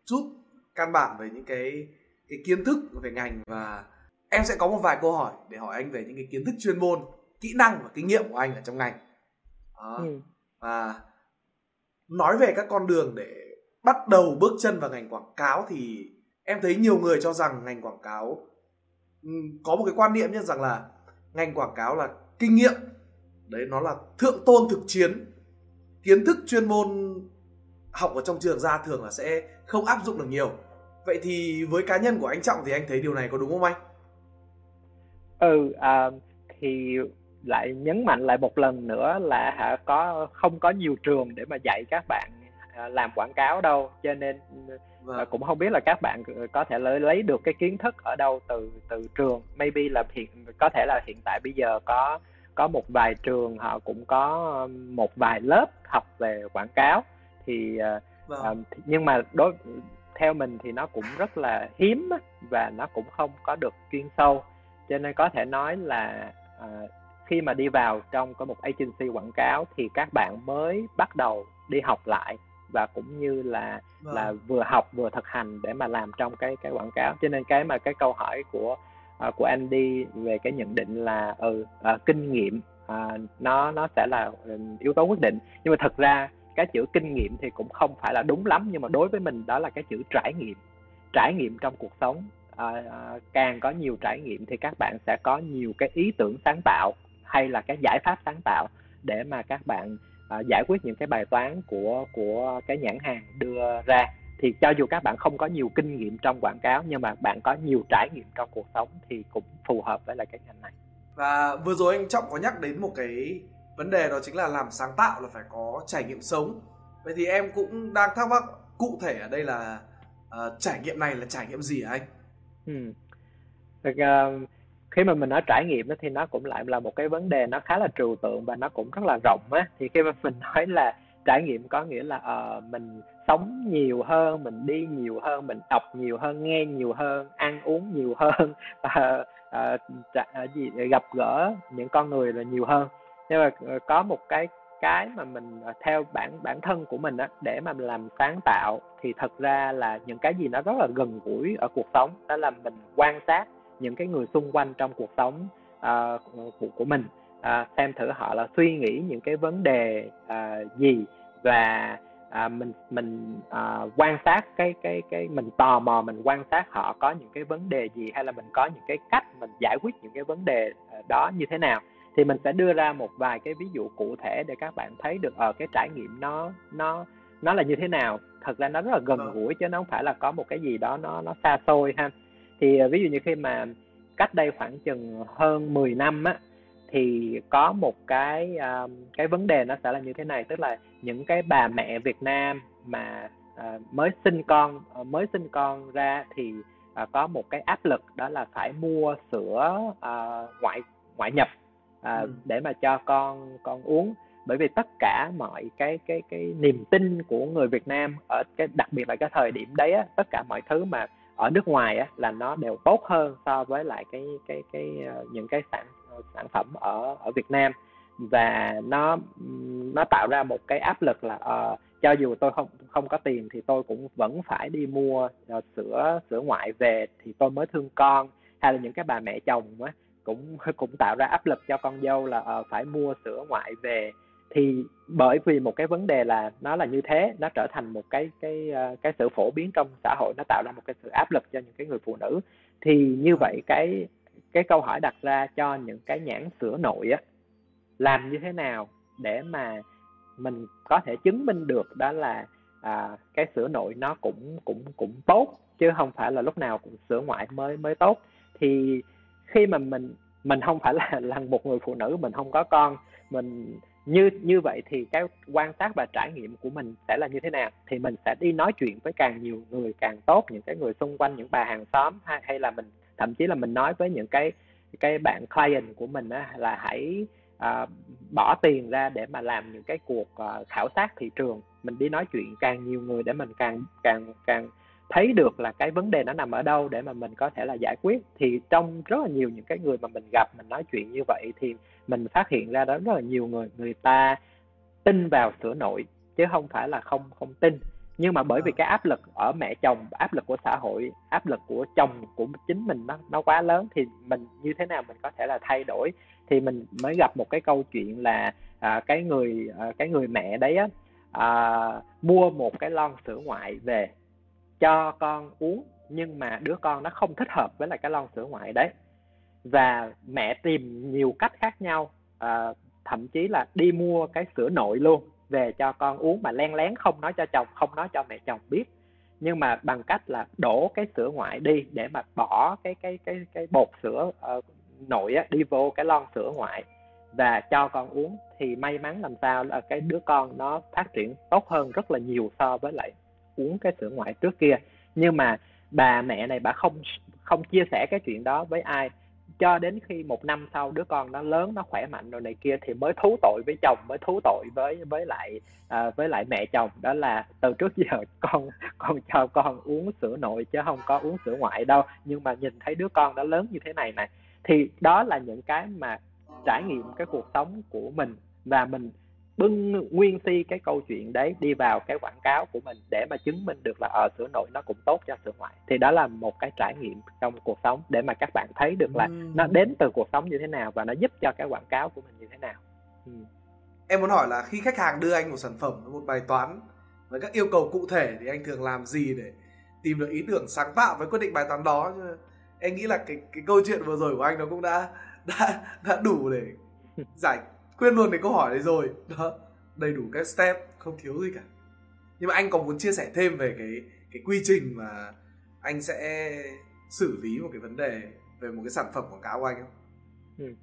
[0.05, 0.33] chút
[0.75, 1.87] căn bản về những cái
[2.29, 3.85] cái kiến thức về ngành và
[4.29, 6.55] em sẽ có một vài câu hỏi để hỏi anh về những cái kiến thức
[6.59, 6.99] chuyên môn
[7.41, 8.93] kỹ năng và kinh nghiệm của anh ở trong ngành.
[9.75, 10.19] Ừ.
[10.61, 11.01] và
[12.07, 13.51] nói về các con đường để
[13.83, 16.09] bắt đầu bước chân vào ngành quảng cáo thì
[16.43, 18.47] em thấy nhiều người cho rằng ngành quảng cáo
[19.63, 20.89] có một cái quan niệm như rằng là
[21.33, 22.09] ngành quảng cáo là
[22.39, 22.73] kinh nghiệm
[23.47, 25.33] đấy nó là thượng tôn thực chiến
[26.03, 27.00] kiến thức chuyên môn
[27.91, 30.51] học ở trong trường ra thường là sẽ không áp dụng được nhiều.
[31.05, 33.49] Vậy thì với cá nhân của anh trọng thì anh thấy điều này có đúng
[33.49, 33.73] không anh?
[35.39, 36.09] Ừ à,
[36.59, 36.97] thì
[37.43, 41.45] lại nhấn mạnh lại một lần nữa là hả có không có nhiều trường để
[41.49, 42.29] mà dạy các bạn
[42.73, 43.91] à, làm quảng cáo đâu.
[44.03, 44.39] Cho nên
[45.03, 45.17] vâng.
[45.17, 47.95] À, cũng không biết là các bạn có thể lấy lấy được cái kiến thức
[48.03, 49.41] ở đâu từ từ trường.
[49.55, 52.19] Maybe là hiện có thể là hiện tại bây giờ có
[52.55, 57.03] có một vài trường họ cũng có um, một vài lớp học về quảng cáo
[57.45, 58.61] thì à, vâng.
[58.61, 59.53] uh, nhưng mà đối
[60.15, 62.09] theo mình thì nó cũng rất là hiếm
[62.49, 64.43] và nó cũng không có được chuyên sâu
[64.89, 66.89] cho nên có thể nói là uh,
[67.25, 71.15] khi mà đi vào trong có một agency quảng cáo thì các bạn mới bắt
[71.15, 72.37] đầu đi học lại
[72.73, 74.15] và cũng như là vâng.
[74.15, 77.27] là vừa học vừa thực hành để mà làm trong cái cái quảng cáo cho
[77.27, 78.75] nên cái mà cái câu hỏi của
[79.27, 83.71] uh, của anh đi về cái nhận định là ừ uh, kinh nghiệm uh, nó
[83.71, 84.31] nó sẽ là
[84.79, 87.95] yếu tố quyết định nhưng mà thật ra cái chữ kinh nghiệm thì cũng không
[88.01, 90.57] phải là đúng lắm nhưng mà đối với mình đó là cái chữ trải nghiệm.
[91.13, 92.23] Trải nghiệm trong cuộc sống.
[92.55, 96.11] À, à, càng có nhiều trải nghiệm thì các bạn sẽ có nhiều cái ý
[96.17, 98.67] tưởng sáng tạo hay là cái giải pháp sáng tạo
[99.03, 99.97] để mà các bạn
[100.29, 104.05] à, giải quyết những cái bài toán của của cái nhãn hàng đưa ra.
[104.39, 107.15] Thì cho dù các bạn không có nhiều kinh nghiệm trong quảng cáo nhưng mà
[107.21, 110.39] bạn có nhiều trải nghiệm trong cuộc sống thì cũng phù hợp với lại cái
[110.47, 110.71] ngành này.
[111.15, 113.41] Và vừa rồi anh trọng có nhắc đến một cái
[113.77, 116.59] vấn đề đó chính là làm sáng tạo là phải có trải nghiệm sống.
[117.03, 118.43] Vậy thì em cũng đang thắc mắc
[118.77, 119.79] cụ thể ở đây là
[120.27, 122.01] uh, trải nghiệm này là trải nghiệm gì hả anh?
[122.65, 122.93] Ừ.
[123.83, 124.49] Được, uh,
[124.91, 127.47] khi mà mình nói trải nghiệm thì nó cũng lại là một cái vấn đề
[127.47, 129.67] nó khá là trừu tượng và nó cũng rất là rộng á.
[129.79, 132.17] Thì khi mà mình nói là trải nghiệm có nghĩa là
[132.57, 136.93] uh, mình sống nhiều hơn mình đi nhiều hơn mình đọc nhiều hơn nghe nhiều
[136.93, 138.53] hơn ăn uống nhiều hơn
[138.85, 139.27] uh,
[140.43, 142.87] uh, gì gặp gỡ những con người là nhiều hơn
[143.31, 144.47] nhưng mà ờ, có một cái
[144.81, 148.39] cái mà mình ờ, theo bản bản thân của mình á để mà làm sáng
[148.45, 151.87] tạo thì thật ra là những cái gì nó rất là gần gũi ở cuộc
[151.93, 153.45] sống đó là mình quan sát
[153.79, 156.21] những cái người xung quanh trong cuộc sống uh,
[156.59, 157.03] của của mình
[157.39, 161.05] uh, xem thử họ là suy nghĩ những cái vấn đề uh, gì
[161.43, 161.97] và
[162.45, 166.65] uh, mình mình uh, quan sát cái cái cái mình tò mò mình quan sát
[166.69, 169.49] họ có những cái vấn đề gì hay là mình có những cái cách mình
[169.59, 170.71] giải quyết những cái vấn đề
[171.09, 171.81] đó như thế nào
[172.15, 174.93] thì mình sẽ đưa ra một vài cái ví dụ cụ thể để các bạn
[174.99, 177.05] thấy được ở ờ, cái trải nghiệm nó nó
[177.41, 178.19] nó là như thế nào.
[178.41, 179.31] Thật ra nó rất là gần vâng.
[179.33, 181.93] gũi chứ nó không phải là có một cái gì đó nó nó xa xôi
[181.97, 182.09] ha.
[182.59, 183.65] Thì ờ, ví dụ như khi mà
[184.17, 186.39] cách đây khoảng chừng hơn 10 năm á
[186.91, 190.43] thì có một cái uh, cái vấn đề nó sẽ là như thế này.
[190.43, 195.25] Tức là những cái bà mẹ Việt Nam mà uh, mới sinh con uh, mới
[195.33, 196.53] sinh con ra thì
[197.03, 200.81] uh, có một cái áp lực đó là phải mua sữa uh, ngoại
[201.17, 201.47] ngoại nhập
[202.01, 202.33] à, ừ.
[202.45, 204.13] để mà cho con con uống.
[204.45, 208.43] Bởi vì tất cả mọi cái cái cái niềm tin của người Việt Nam ở
[208.57, 211.49] cái đặc biệt là cái thời điểm đấy á, tất cả mọi thứ mà ở
[211.49, 215.25] nước ngoài á, là nó đều tốt hơn so với lại cái cái cái ờ,
[215.31, 215.85] những cái sản
[216.33, 217.71] sản phẩm ở ở Việt Nam.
[218.17, 219.17] Và nó
[219.93, 223.17] nó tạo ra một cái áp lực là uh, cho dù tôi không không có
[223.17, 227.49] tiền thì tôi cũng vẫn phải đi mua uh, sữa sữa ngoại về thì tôi
[227.49, 228.29] mới thương con.
[228.59, 229.91] Hay là những cái bà mẹ chồng á
[230.23, 233.73] cũng cũng tạo ra áp lực cho con dâu là uh, phải mua sữa ngoại
[233.81, 234.11] về.
[234.49, 237.89] Thì bởi vì một cái vấn đề là nó là như thế nó trở thành
[237.89, 240.81] một cái cái uh, cái sự phổ biến trong xã hội nó tạo ra một
[240.85, 242.39] cái sự áp lực cho những cái người phụ nữ.
[242.81, 244.07] Thì như vậy cái
[244.51, 247.17] cái câu hỏi đặt ra cho những cái nhãn sữa nội á
[247.97, 249.81] làm như thế nào để mà
[250.37, 252.45] mình có thể chứng minh được đó là
[252.81, 256.77] à, cái sữa nội nó cũng cũng cũng tốt chứ không phải là lúc nào
[256.77, 258.21] cũng sữa ngoại mới mới tốt.
[258.59, 259.01] Thì
[259.51, 262.63] khi mà mình mình không phải là là một người phụ nữ mình không có
[262.63, 262.97] con
[263.29, 267.27] mình như như vậy thì cái quan sát và trải nghiệm của mình sẽ là
[267.27, 267.69] như thế nào?
[267.87, 270.93] Thì mình sẽ đi nói chuyện với càng nhiều người càng tốt những cái người
[270.99, 272.85] xung quanh những bà hàng xóm hay, hay là mình
[273.17, 274.51] thậm chí là mình nói với những cái
[274.99, 277.25] cái bạn client của mình á, là hãy
[277.57, 277.85] à,
[278.35, 281.61] bỏ tiền ra để mà làm những cái cuộc à, khảo sát thị trường.
[281.83, 284.69] Mình đi nói chuyện càng nhiều người để mình càng càng càng
[285.11, 287.65] thấy được là cái vấn đề nó nằm ở đâu để mà mình có thể
[287.65, 288.21] là giải quyết.
[288.39, 291.21] Thì trong rất là nhiều những cái người mà mình gặp mình nói chuyện như
[291.27, 291.75] vậy thì
[292.07, 294.35] mình phát hiện ra đó rất là nhiều người người ta
[295.03, 297.79] tin vào sữa nội chứ không phải là không không tin.
[298.17, 298.75] Nhưng mà bởi vì ờ.
[298.77, 302.25] cái áp lực ở mẹ chồng áp lực của xã hội áp lực của chồng
[302.35, 305.45] của chính mình nó nó quá lớn thì mình như thế nào mình có thể
[305.47, 306.11] là thay đổi?
[306.49, 310.27] Thì mình mới gặp một cái câu chuyện là à, cái người à, cái người
[310.27, 310.87] mẹ đấy á
[311.31, 314.09] à, mua một cái lon sữa ngoại về
[314.81, 318.27] cho con uống nhưng mà đứa con nó không thích hợp với lại cái lon
[318.35, 318.89] sữa ngoại đấy.
[319.63, 322.73] Và mẹ tìm nhiều cách khác nhau à,
[323.05, 326.75] thậm chí là đi mua cái sữa nội luôn về cho con uống mà len
[326.75, 328.83] lén không nói cho chồng không nói cho mẹ chồng biết.
[329.39, 333.19] Nhưng mà bằng cách là đổ cái sữa ngoại đi để mà bỏ cái cái
[333.25, 334.65] cái cái bột sữa uh,
[335.07, 336.83] nội á, đi vô cái lon sữa ngoại
[337.33, 338.37] và cho con uống.
[338.59, 342.11] Thì may mắn làm sao là cái đứa con nó phát triển tốt hơn rất
[342.11, 343.11] là nhiều so với lại
[343.61, 344.75] uống cái sữa ngoại trước kia.
[345.15, 345.57] Nhưng mà
[345.91, 347.01] bà mẹ này bà không
[347.43, 349.09] không chia sẻ cái chuyện đó với ai.
[349.59, 352.55] Cho đến khi một năm sau đứa con nó lớn nó khỏe mạnh rồi này
[352.61, 356.29] kia thì mới thú tội với chồng mới thú tội với với lại à, với
[356.29, 356.89] lại mẹ chồng.
[357.01, 361.19] Đó là từ trước giờ con con cho con uống sữa nội chứ không có
[361.19, 362.03] uống sữa ngoại đâu.
[362.25, 364.29] Nhưng mà nhìn thấy đứa con đã lớn như thế này này
[364.63, 366.17] thì đó là những cái mà
[366.65, 368.35] trải nghiệm cái cuộc sống của mình.
[368.65, 369.09] Và mình
[369.57, 373.25] bưng nguyên si cái câu chuyện đấy đi vào cái quảng cáo của mình để
[373.29, 375.73] mà chứng minh được là ở ờ, sữa nội nó cũng tốt cho sữa ngoại
[375.89, 378.95] thì đó là một cái trải nghiệm trong cuộc sống để mà các bạn thấy
[378.95, 379.31] được là ừ.
[379.53, 382.09] nó đến từ cuộc sống như thế nào và nó giúp cho cái quảng cáo
[382.09, 382.73] của mình như thế nào
[383.25, 383.31] ừ.
[384.07, 386.79] em muốn hỏi là khi khách hàng đưa anh một sản phẩm một bài toán
[387.29, 389.51] với các yêu cầu cụ thể thì anh thường làm gì để
[390.03, 392.13] tìm được ý tưởng sáng tạo với quyết định bài toán đó
[392.79, 395.09] em nghĩ là cái cái câu chuyện vừa rồi của anh nó cũng đã
[395.45, 396.61] đã đã đủ để
[397.35, 397.57] giải
[398.01, 399.53] quên luôn cái câu hỏi đấy rồi đó
[399.95, 401.61] đầy đủ các step không thiếu gì cả
[402.39, 405.33] nhưng mà anh có muốn chia sẻ thêm về cái cái quy trình mà
[405.81, 406.51] anh sẽ
[407.09, 408.21] xử lý một cái vấn đề
[408.59, 409.91] về một cái sản phẩm quảng cáo của anh không?
[410.57, 410.73] Ừ.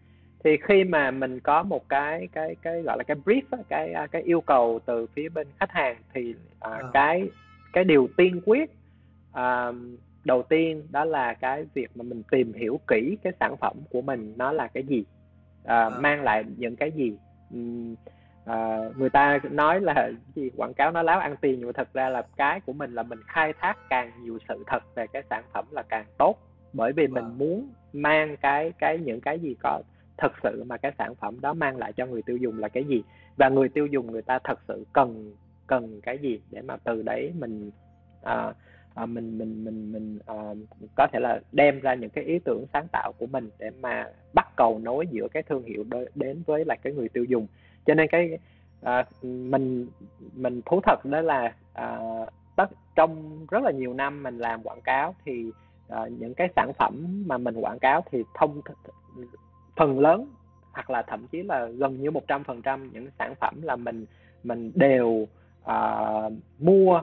[0.44, 4.06] Thì khi mà mình có một cái cái cái gọi là cái brief cái à,
[4.06, 6.82] cái yêu cầu từ phía bên khách hàng thì à, à.
[6.92, 7.30] cái
[7.72, 8.70] cái điều tiên quyết
[9.32, 9.72] à,
[10.24, 14.02] đầu tiên đó là cái việc mà mình tìm hiểu kỹ cái sản phẩm của
[14.02, 15.04] mình nó là cái gì
[15.64, 15.90] à, à.
[15.90, 17.16] mang lại những cái gì
[18.44, 21.88] à, người ta nói là gì quảng cáo nó láo ăn tiền nhưng mà thật
[21.94, 25.22] ra là cái của mình là mình khai thác càng nhiều sự thật về cái
[25.30, 26.36] sản phẩm là càng tốt
[26.72, 27.38] bởi vì mình Vâng.
[27.38, 29.82] muốn mang cái cái những cái gì có
[30.18, 32.84] thật sự mà cái sản phẩm đó mang lại cho người tiêu dùng là cái
[32.84, 33.02] gì
[33.36, 35.34] và người tiêu dùng người ta thật sự cần
[35.66, 37.70] cần cái gì để mà từ đấy mình
[38.22, 38.52] à,
[38.98, 40.34] à, mình mình mình mình à,
[40.94, 44.06] có thể là đem ra những cái ý tưởng sáng tạo của mình để mà
[44.34, 47.46] bắt cầu nối giữa cái thương hiệu đo- đến với lại cái người tiêu dùng.
[47.86, 48.38] Cho nên cái
[48.82, 49.86] à, mình
[50.34, 51.98] mình thú thật đó là à,
[52.56, 55.50] tất trong rất là nhiều năm mình làm quảng cáo thì
[55.88, 58.60] à, những cái sản phẩm mà mình quảng cáo thì thông
[59.76, 60.28] phần lớn
[60.72, 64.06] hoặc là thậm chí là gần như 100% những sản phẩm là mình
[64.44, 65.28] mình đều
[65.64, 66.02] à,
[66.58, 67.00] mua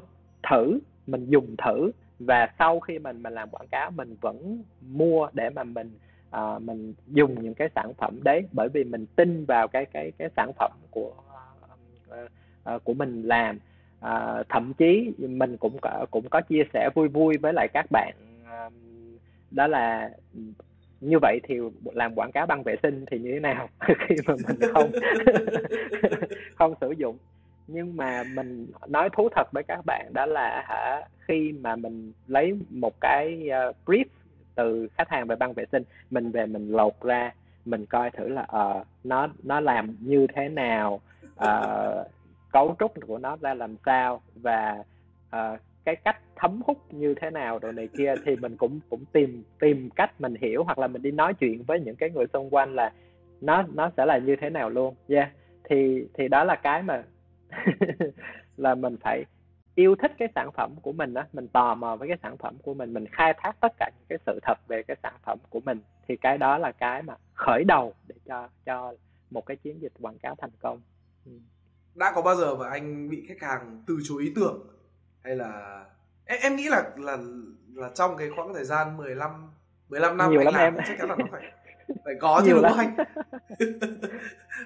[0.50, 1.92] thử mình dùng thử.
[2.20, 5.92] Và sau khi mình mình làm quảng cáo mình vẫn mua để mà mình
[6.36, 8.42] uh, mình dùng những cái sản phẩm đấy.
[8.52, 11.14] Bởi vì mình tin vào cái cái cái sản phẩm của
[12.10, 12.32] uh,
[12.76, 13.60] uh, của mình làm.
[14.00, 17.86] Uh, thậm chí mình cũng có, cũng có chia sẻ vui vui với lại các
[17.92, 18.14] bạn
[18.44, 18.74] uh,
[19.52, 20.10] đó là
[21.02, 21.56] như vậy thì
[21.94, 24.92] làm quảng cáo băng vệ sinh thì như thế nào khi mà mình không
[26.56, 27.18] không sử dụng
[27.68, 32.12] nhưng mà mình nói thú thật với các bạn đó là hả khi mà mình
[32.28, 34.06] lấy một cái uh, brief
[34.56, 37.34] từ khách hàng về băng vệ sinh mình về mình lột ra
[37.66, 41.00] mình coi thử là uh, nó nó làm như thế nào
[41.44, 42.08] uh,
[42.52, 44.84] cấu trúc của nó ra làm sao và
[45.36, 49.06] uh, cái cách thấm hút như thế nào rồi này kia thì mình cũng cũng
[49.12, 52.26] tìm tìm cách mình hiểu hoặc là mình đi nói chuyện với những cái người
[52.34, 52.92] xung quanh là
[53.42, 54.96] nó nó sẽ là như thế nào luôn.
[55.08, 55.30] Yeah.
[55.64, 57.04] Thì thì đó là cái mà
[58.58, 59.26] là mình phải
[59.76, 62.58] yêu thích cái sản phẩm của mình á mình tò mò với cái sản phẩm
[62.64, 65.40] của mình mình khai thác tất cả những cái sự thật về cái sản phẩm
[65.50, 68.94] của mình thì cái đó là cái mà khởi đầu để cho cho
[69.30, 70.82] một cái chiến dịch quảng cáo thành công
[71.26, 71.32] ừ.
[71.96, 74.68] đã có bao giờ mà anh bị khách hàng từ chối ý tưởng
[75.24, 75.84] hay là
[76.26, 77.18] em, em nghĩ là là
[77.74, 79.52] là trong cái khoảng thời gian 15
[79.90, 80.84] 15 năm Nhiều anh lắm làm em.
[80.88, 81.52] chắc chắn là nó phải
[82.06, 82.96] phải có chứ đúng không anh?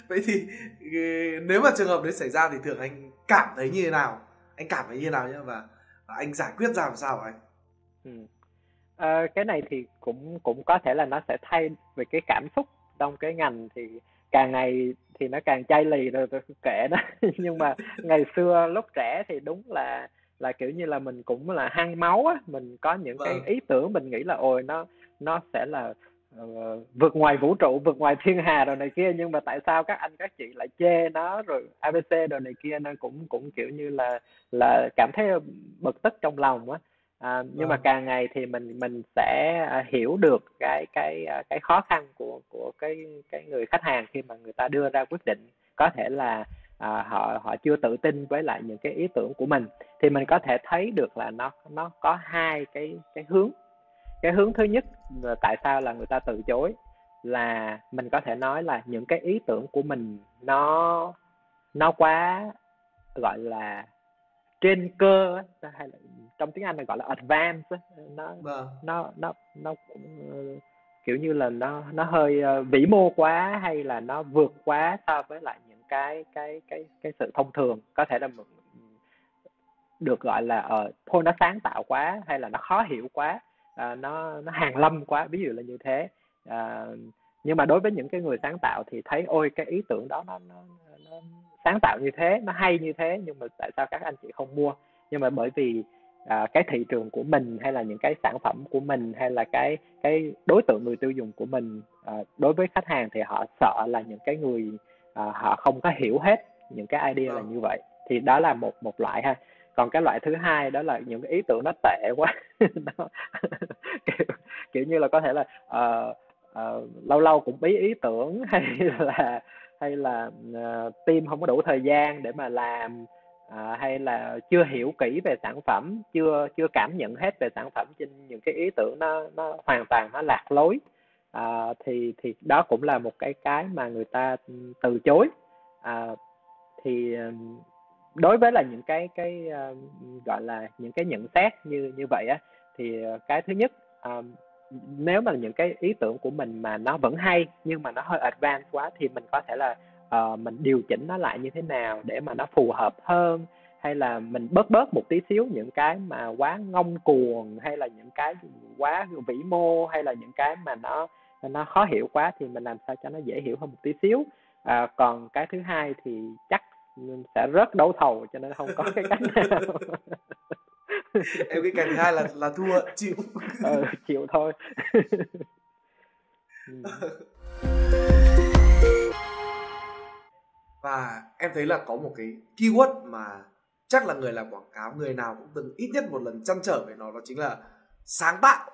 [0.08, 0.47] Vậy thì
[0.79, 3.91] ừ, nếu mà trường hợp đấy xảy ra thì thường anh cảm thấy như thế
[3.91, 4.19] nào?
[4.55, 5.39] Anh cảm thấy như thế nào nhá?
[5.45, 5.63] Và,
[6.08, 7.39] và anh giải quyết ra làm sao anh?
[8.03, 8.12] Ừ.
[8.95, 12.47] Ờ, cái này thì cũng cũng có thể là nó sẽ thay về cái cảm
[12.55, 12.67] xúc
[12.99, 13.99] trong cái ngành thì
[14.32, 16.97] càng ngày thì nó càng chai lì rồi tôi kệ nó
[17.38, 20.08] nhưng mà ngày xưa lúc trẻ thì đúng là
[20.39, 22.36] là kiểu như là mình cũng là hăng máu á.
[22.47, 23.45] Mình có những cái Vâng.
[23.45, 24.86] ý tưởng mình nghĩ là ôi nó
[25.19, 25.93] nó sẽ là
[26.38, 29.60] ờ, vượt ngoài vũ trụ vượt ngoài thiên hà rồi này kia nhưng mà tại
[29.65, 33.26] sao các anh các chị lại chê nó rồi abc rồi này kia nó cũng
[33.30, 34.20] cũng kiểu như là
[34.52, 35.28] là cảm thấy
[35.80, 36.80] bực tức trong lòng á
[37.20, 37.84] à, nhưng mà Vâng.
[37.84, 42.08] càng ngày thì mình mình sẽ à, hiểu được cái cái à, cái khó khăn
[42.15, 45.48] của của cái cái người khách hàng khi mà người ta đưa ra quyết định
[45.76, 46.46] có thể là
[46.78, 49.68] à, họ họ chưa tự tin với lại những cái ý tưởng của mình
[50.02, 53.50] thì mình có thể thấy được là nó nó có hai cái cái hướng
[54.21, 54.86] cái hướng thứ nhất
[55.21, 56.73] là tại sao là người ta từ chối
[57.23, 61.13] là mình có thể nói là những cái ý tưởng của mình nó
[61.73, 62.51] nó quá
[63.15, 63.86] gọi là
[64.62, 65.97] trên cơ hay là
[66.38, 67.77] trong tiếng Anh là gọi là advanced á,
[68.15, 68.67] nó vâng.
[68.84, 69.73] nó nó nó
[71.05, 74.97] kiểu như là nó nó hơi ờ, vĩ mô quá hay là nó vượt quá
[75.08, 77.79] so với lại những cái cái cái cái sự thông thường.
[77.93, 78.27] Có thể là
[79.99, 83.39] được gọi là ờ thôi nó sáng tạo quá hay là nó khó hiểu quá
[83.75, 86.08] à, nó nó hàn lâm quá ví dụ là như thế.
[86.49, 86.86] À,
[87.43, 90.08] nhưng mà đối với những cái người sáng tạo thì thấy ôi cái ý tưởng
[90.10, 90.55] đó nó nó,
[91.10, 91.17] nó
[91.63, 94.32] sáng tạo như thế nó hay như thế nhưng mà tại sao các anh chị
[94.34, 94.73] không mua?
[95.12, 95.84] Nhưng mà bởi vì
[96.25, 99.32] à, cái thị trường của mình hay là những cái sản phẩm của mình hay
[99.32, 103.10] là cái cái đối tượng người tiêu dùng của mình à, đối với khách hàng
[103.13, 104.71] thì họ sợ là những cái người
[105.13, 107.53] à, họ không có hiểu hết những cái idea là Vâng.
[107.53, 107.82] như vậy.
[108.10, 109.36] Thì đó là một một loại ha
[109.80, 112.34] còn cái loại thứ hai đó là những cái ý tưởng nó tệ quá.
[112.60, 113.08] Nó,
[114.06, 114.28] kiểu,
[114.72, 116.18] kiểu như là có thể là uh,
[116.52, 118.63] uh, lâu lâu cũng bí ý tưởng hay
[119.00, 119.39] là
[119.82, 123.06] hay là uh, team không có đủ thời gian để mà làm
[123.50, 127.50] à, hay là chưa hiểu kỹ về sản phẩm chưa chưa cảm nhận hết về
[127.56, 130.80] sản phẩm trên những cái ý tưởng nó nó hoàn toàn nó lạc lối.
[131.32, 134.36] À, thì thì đó cũng là một cái cái mà người ta
[134.82, 135.28] từ chối.
[135.82, 136.08] À,
[136.84, 137.15] thì
[138.15, 139.78] đối với là những cái cái uh,
[140.26, 142.38] gọi là những cái nhận xét như như vậy á
[142.78, 144.24] thì ờ, cái thứ nhất ờ,
[144.98, 148.02] nếu mà những cái ý tưởng của mình mà nó vẫn hay nhưng mà nó
[148.06, 149.76] hơi advanced quá thì mình có thể là
[150.15, 153.45] uh, mình điều chỉnh nó lại như thế nào để mà nó phù hợp hơn
[153.80, 157.78] hay là mình bớt bớt một tí xíu những cái mà quá ngông cuồng hay
[157.78, 158.34] là những cái
[158.78, 161.08] quá vĩ mô hay là những cái mà nó
[161.50, 163.93] nó khó hiểu quá thì mình làm sao cho nó dễ hiểu hơn một tí
[164.02, 164.24] xíu.
[164.63, 166.62] À, còn cái thứ hai thì chắc
[167.36, 169.60] sẽ rớt đấu thầu cho nên không có cái cách nào.
[171.49, 173.15] Em cái thứ hai là là thua chịu.
[173.63, 174.54] Ừ, chịu thôi.
[180.84, 183.43] Và em thấy là có một cái keyword mà
[183.88, 186.58] chắc là người làm quảng cáo người nào cũng từng ít nhất một lần chăn
[186.63, 187.58] trở về nó đó chính là
[188.06, 188.71] sáng tạo.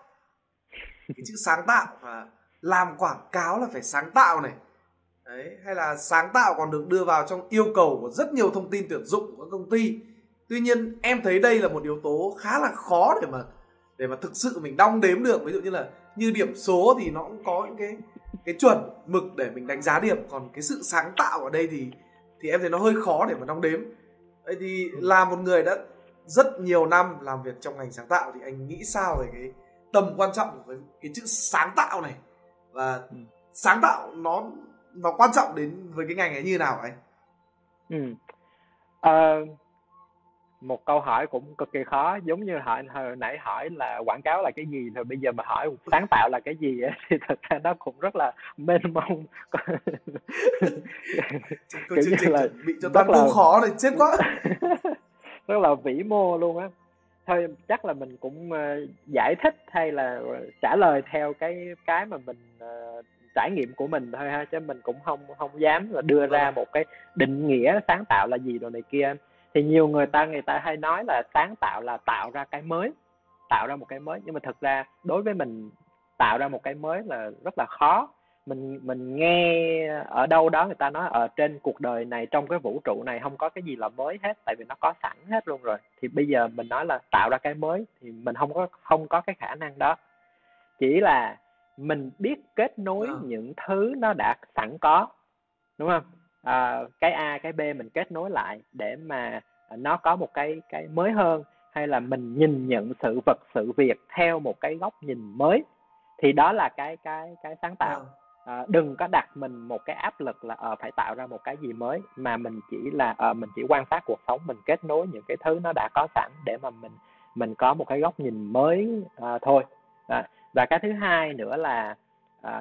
[1.08, 2.28] Cái chữ sáng tạo và
[2.62, 4.54] làm quảng cáo là phải sáng tạo này
[5.26, 8.50] đấy hay là sáng tạo còn được đưa vào trong yêu cầu của rất nhiều
[8.50, 10.00] thông tin tuyển dụng của các công ty.
[10.50, 13.44] Tuy nhiên em thấy đây là một yếu tố khá là khó để mà
[13.98, 15.44] để mà thực sự mình đong đếm được.
[15.44, 17.98] Ví dụ như là như điểm số thì nó cũng có những cái
[18.46, 20.18] cái chuẩn mực để mình đánh giá điểm.
[20.30, 21.92] Còn cái sự sáng tạo ở đây thì
[22.42, 23.80] thì em thấy nó hơi khó để mà đong đếm.
[24.46, 25.78] Vậy thì là một người đã
[26.26, 29.52] rất nhiều năm làm việc trong ngành sáng tạo thì anh nghĩ sao về cái
[29.94, 32.16] tầm quan trọng của cái, cái chữ sáng tạo này?
[32.72, 33.18] Và ừ.
[33.54, 34.44] sáng tạo nó
[34.96, 36.94] nó quan trọng đến với cái ngành ấy như nào anh?
[37.90, 38.14] Ừ.
[39.02, 39.40] À,
[40.66, 44.22] một câu hỏi cũng cực kỳ khó giống như hồi, hồi nãy hỏi là quảng
[44.22, 46.92] cáo là cái gì rồi bây giờ mà hỏi sáng tạo là cái gì ấy,
[47.10, 49.26] thì thật ra nó cũng rất là mênh mông
[51.90, 53.28] kiểu như là bị cho toàn là...
[53.34, 54.18] khó này chết quá
[55.48, 56.70] rất là vĩ mô luôn á
[57.28, 58.58] thôi chắc là mình cũng uh,
[59.14, 60.20] giải thích hay là
[60.62, 62.85] trả lời theo cái cái mà mình uh,
[63.36, 66.46] trải nghiệm của mình thôi ha chứ mình cũng không không dám là đưa ra
[66.46, 66.56] vâng.
[66.56, 69.16] một cái định nghĩa sáng tạo là gì rồi này kia.
[69.54, 72.62] Thì nhiều người ta người ta hay nói là sáng tạo là tạo ra cái
[72.62, 72.92] mới
[73.50, 74.20] tạo ra một cái mới.
[74.26, 75.70] Nhưng mà thực ra đối với mình
[76.18, 78.10] tạo ra một cái mới là rất là khó.
[78.46, 82.48] Mình mình nghe ở đâu đó người ta nói ở trên cuộc đời này trong
[82.48, 84.94] cái vũ trụ này không có cái gì là mới hết tại vì nó có
[85.04, 85.78] sẵn hết luôn rồi.
[86.02, 89.08] Thì bây giờ mình nói là tạo ra cái mới thì mình không có không
[89.08, 89.96] có cái khả năng đó.
[90.80, 91.38] Chỉ là
[91.78, 93.14] mình biết kết nối à.
[93.24, 95.08] những thứ nó đã sẵn có
[95.78, 96.04] đúng không?
[96.44, 99.42] À, cái a cái b mình kết nối lại để mà
[99.78, 103.72] nó có một cái cái mới hơn hay là mình nhìn nhận sự vật sự
[103.78, 105.64] việc theo một cái góc nhìn mới
[106.18, 108.02] thì đó là cái cái cái sáng tạo.
[108.46, 111.44] À, đừng có đặt mình một cái áp lực là ờ phải tạo ra một
[111.44, 114.58] cái gì mới mà mình chỉ là ờ mình chỉ quan sát cuộc sống mình
[114.66, 116.92] kết nối những cái thứ nó đã có sẵn để mà mình
[117.36, 119.64] mình có một cái góc nhìn mới à, thôi.
[120.08, 121.96] À, và cái thứ hai nữa là
[122.42, 122.54] à,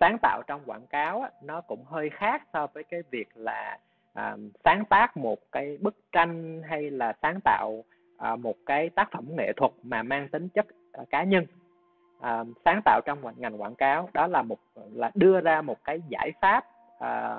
[0.00, 3.78] sáng tạo trong quảng cáo á, nó cũng hơi khác so với cái việc là
[4.14, 7.84] à, sáng tác một cái bức tranh hay là sáng tạo
[8.18, 11.46] à, một cái tác phẩm nghệ thuật mà mang tính chất à, cá nhân.
[12.20, 14.58] À, sáng tạo trong ngành quảng cáo đó là một
[14.92, 16.64] là đưa ra một cái giải pháp
[16.98, 17.36] à,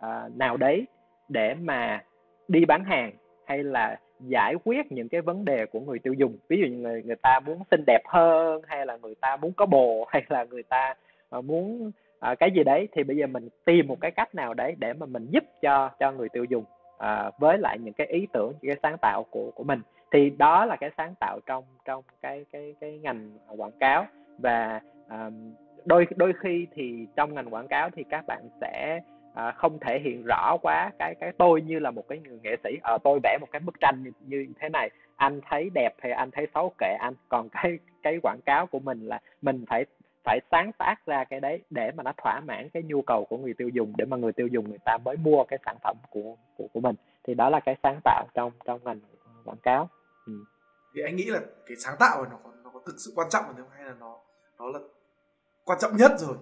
[0.00, 0.86] à, nào đấy
[1.28, 2.04] để mà
[2.48, 3.12] đi bán hàng
[3.46, 3.96] hay là
[4.28, 6.36] giải quyết những cái vấn đề của người tiêu dùng.
[6.48, 9.52] Ví dụ như người người ta muốn xinh đẹp hơn hay là người ta muốn
[9.52, 10.94] có bồ hay là người ta
[11.30, 14.54] à, muốn à, cái gì đấy thì bây giờ mình tìm một cái cách nào
[14.54, 16.64] đấy để mà mình giúp cho cho người tiêu dùng
[16.98, 19.80] à, với lại những cái ý tưởng những cái sáng tạo của của mình.
[20.12, 24.06] Thì đó là cái sáng tạo trong trong cái cái cái ngành quảng cáo.
[24.38, 25.30] Và à,
[25.84, 29.00] đôi đôi khi thì trong ngành quảng cáo thì các bạn sẽ
[29.34, 32.56] à, không thể hiện rõ quá cái cái tôi như là một cái người nghệ
[32.64, 32.70] sĩ.
[32.82, 35.94] Ở à, tôi vẽ một cái bức tranh như, như thế này anh thấy đẹp
[35.98, 37.14] hay anh thấy xấu kệ anh.
[37.28, 39.84] Còn cái cái quảng cáo của mình là mình phải
[40.24, 43.36] phải sáng tác ra cái đấy để mà nó thỏa mãn cái nhu cầu của
[43.36, 45.96] người tiêu dùng để mà người tiêu dùng người ta mới mua cái sản phẩm
[46.10, 46.96] của của của mình.
[47.24, 49.00] Thì đó là cái sáng tạo trong trong ngành
[49.44, 49.88] quảng cáo.
[50.26, 50.32] Ừ.
[50.94, 53.44] thì anh nghĩ là cái sáng tạo nó có nó có thực sự quan trọng
[53.44, 53.68] không?
[53.76, 54.18] Hay là nó
[54.58, 54.78] nó là
[55.64, 56.36] quan trọng nhất rồi?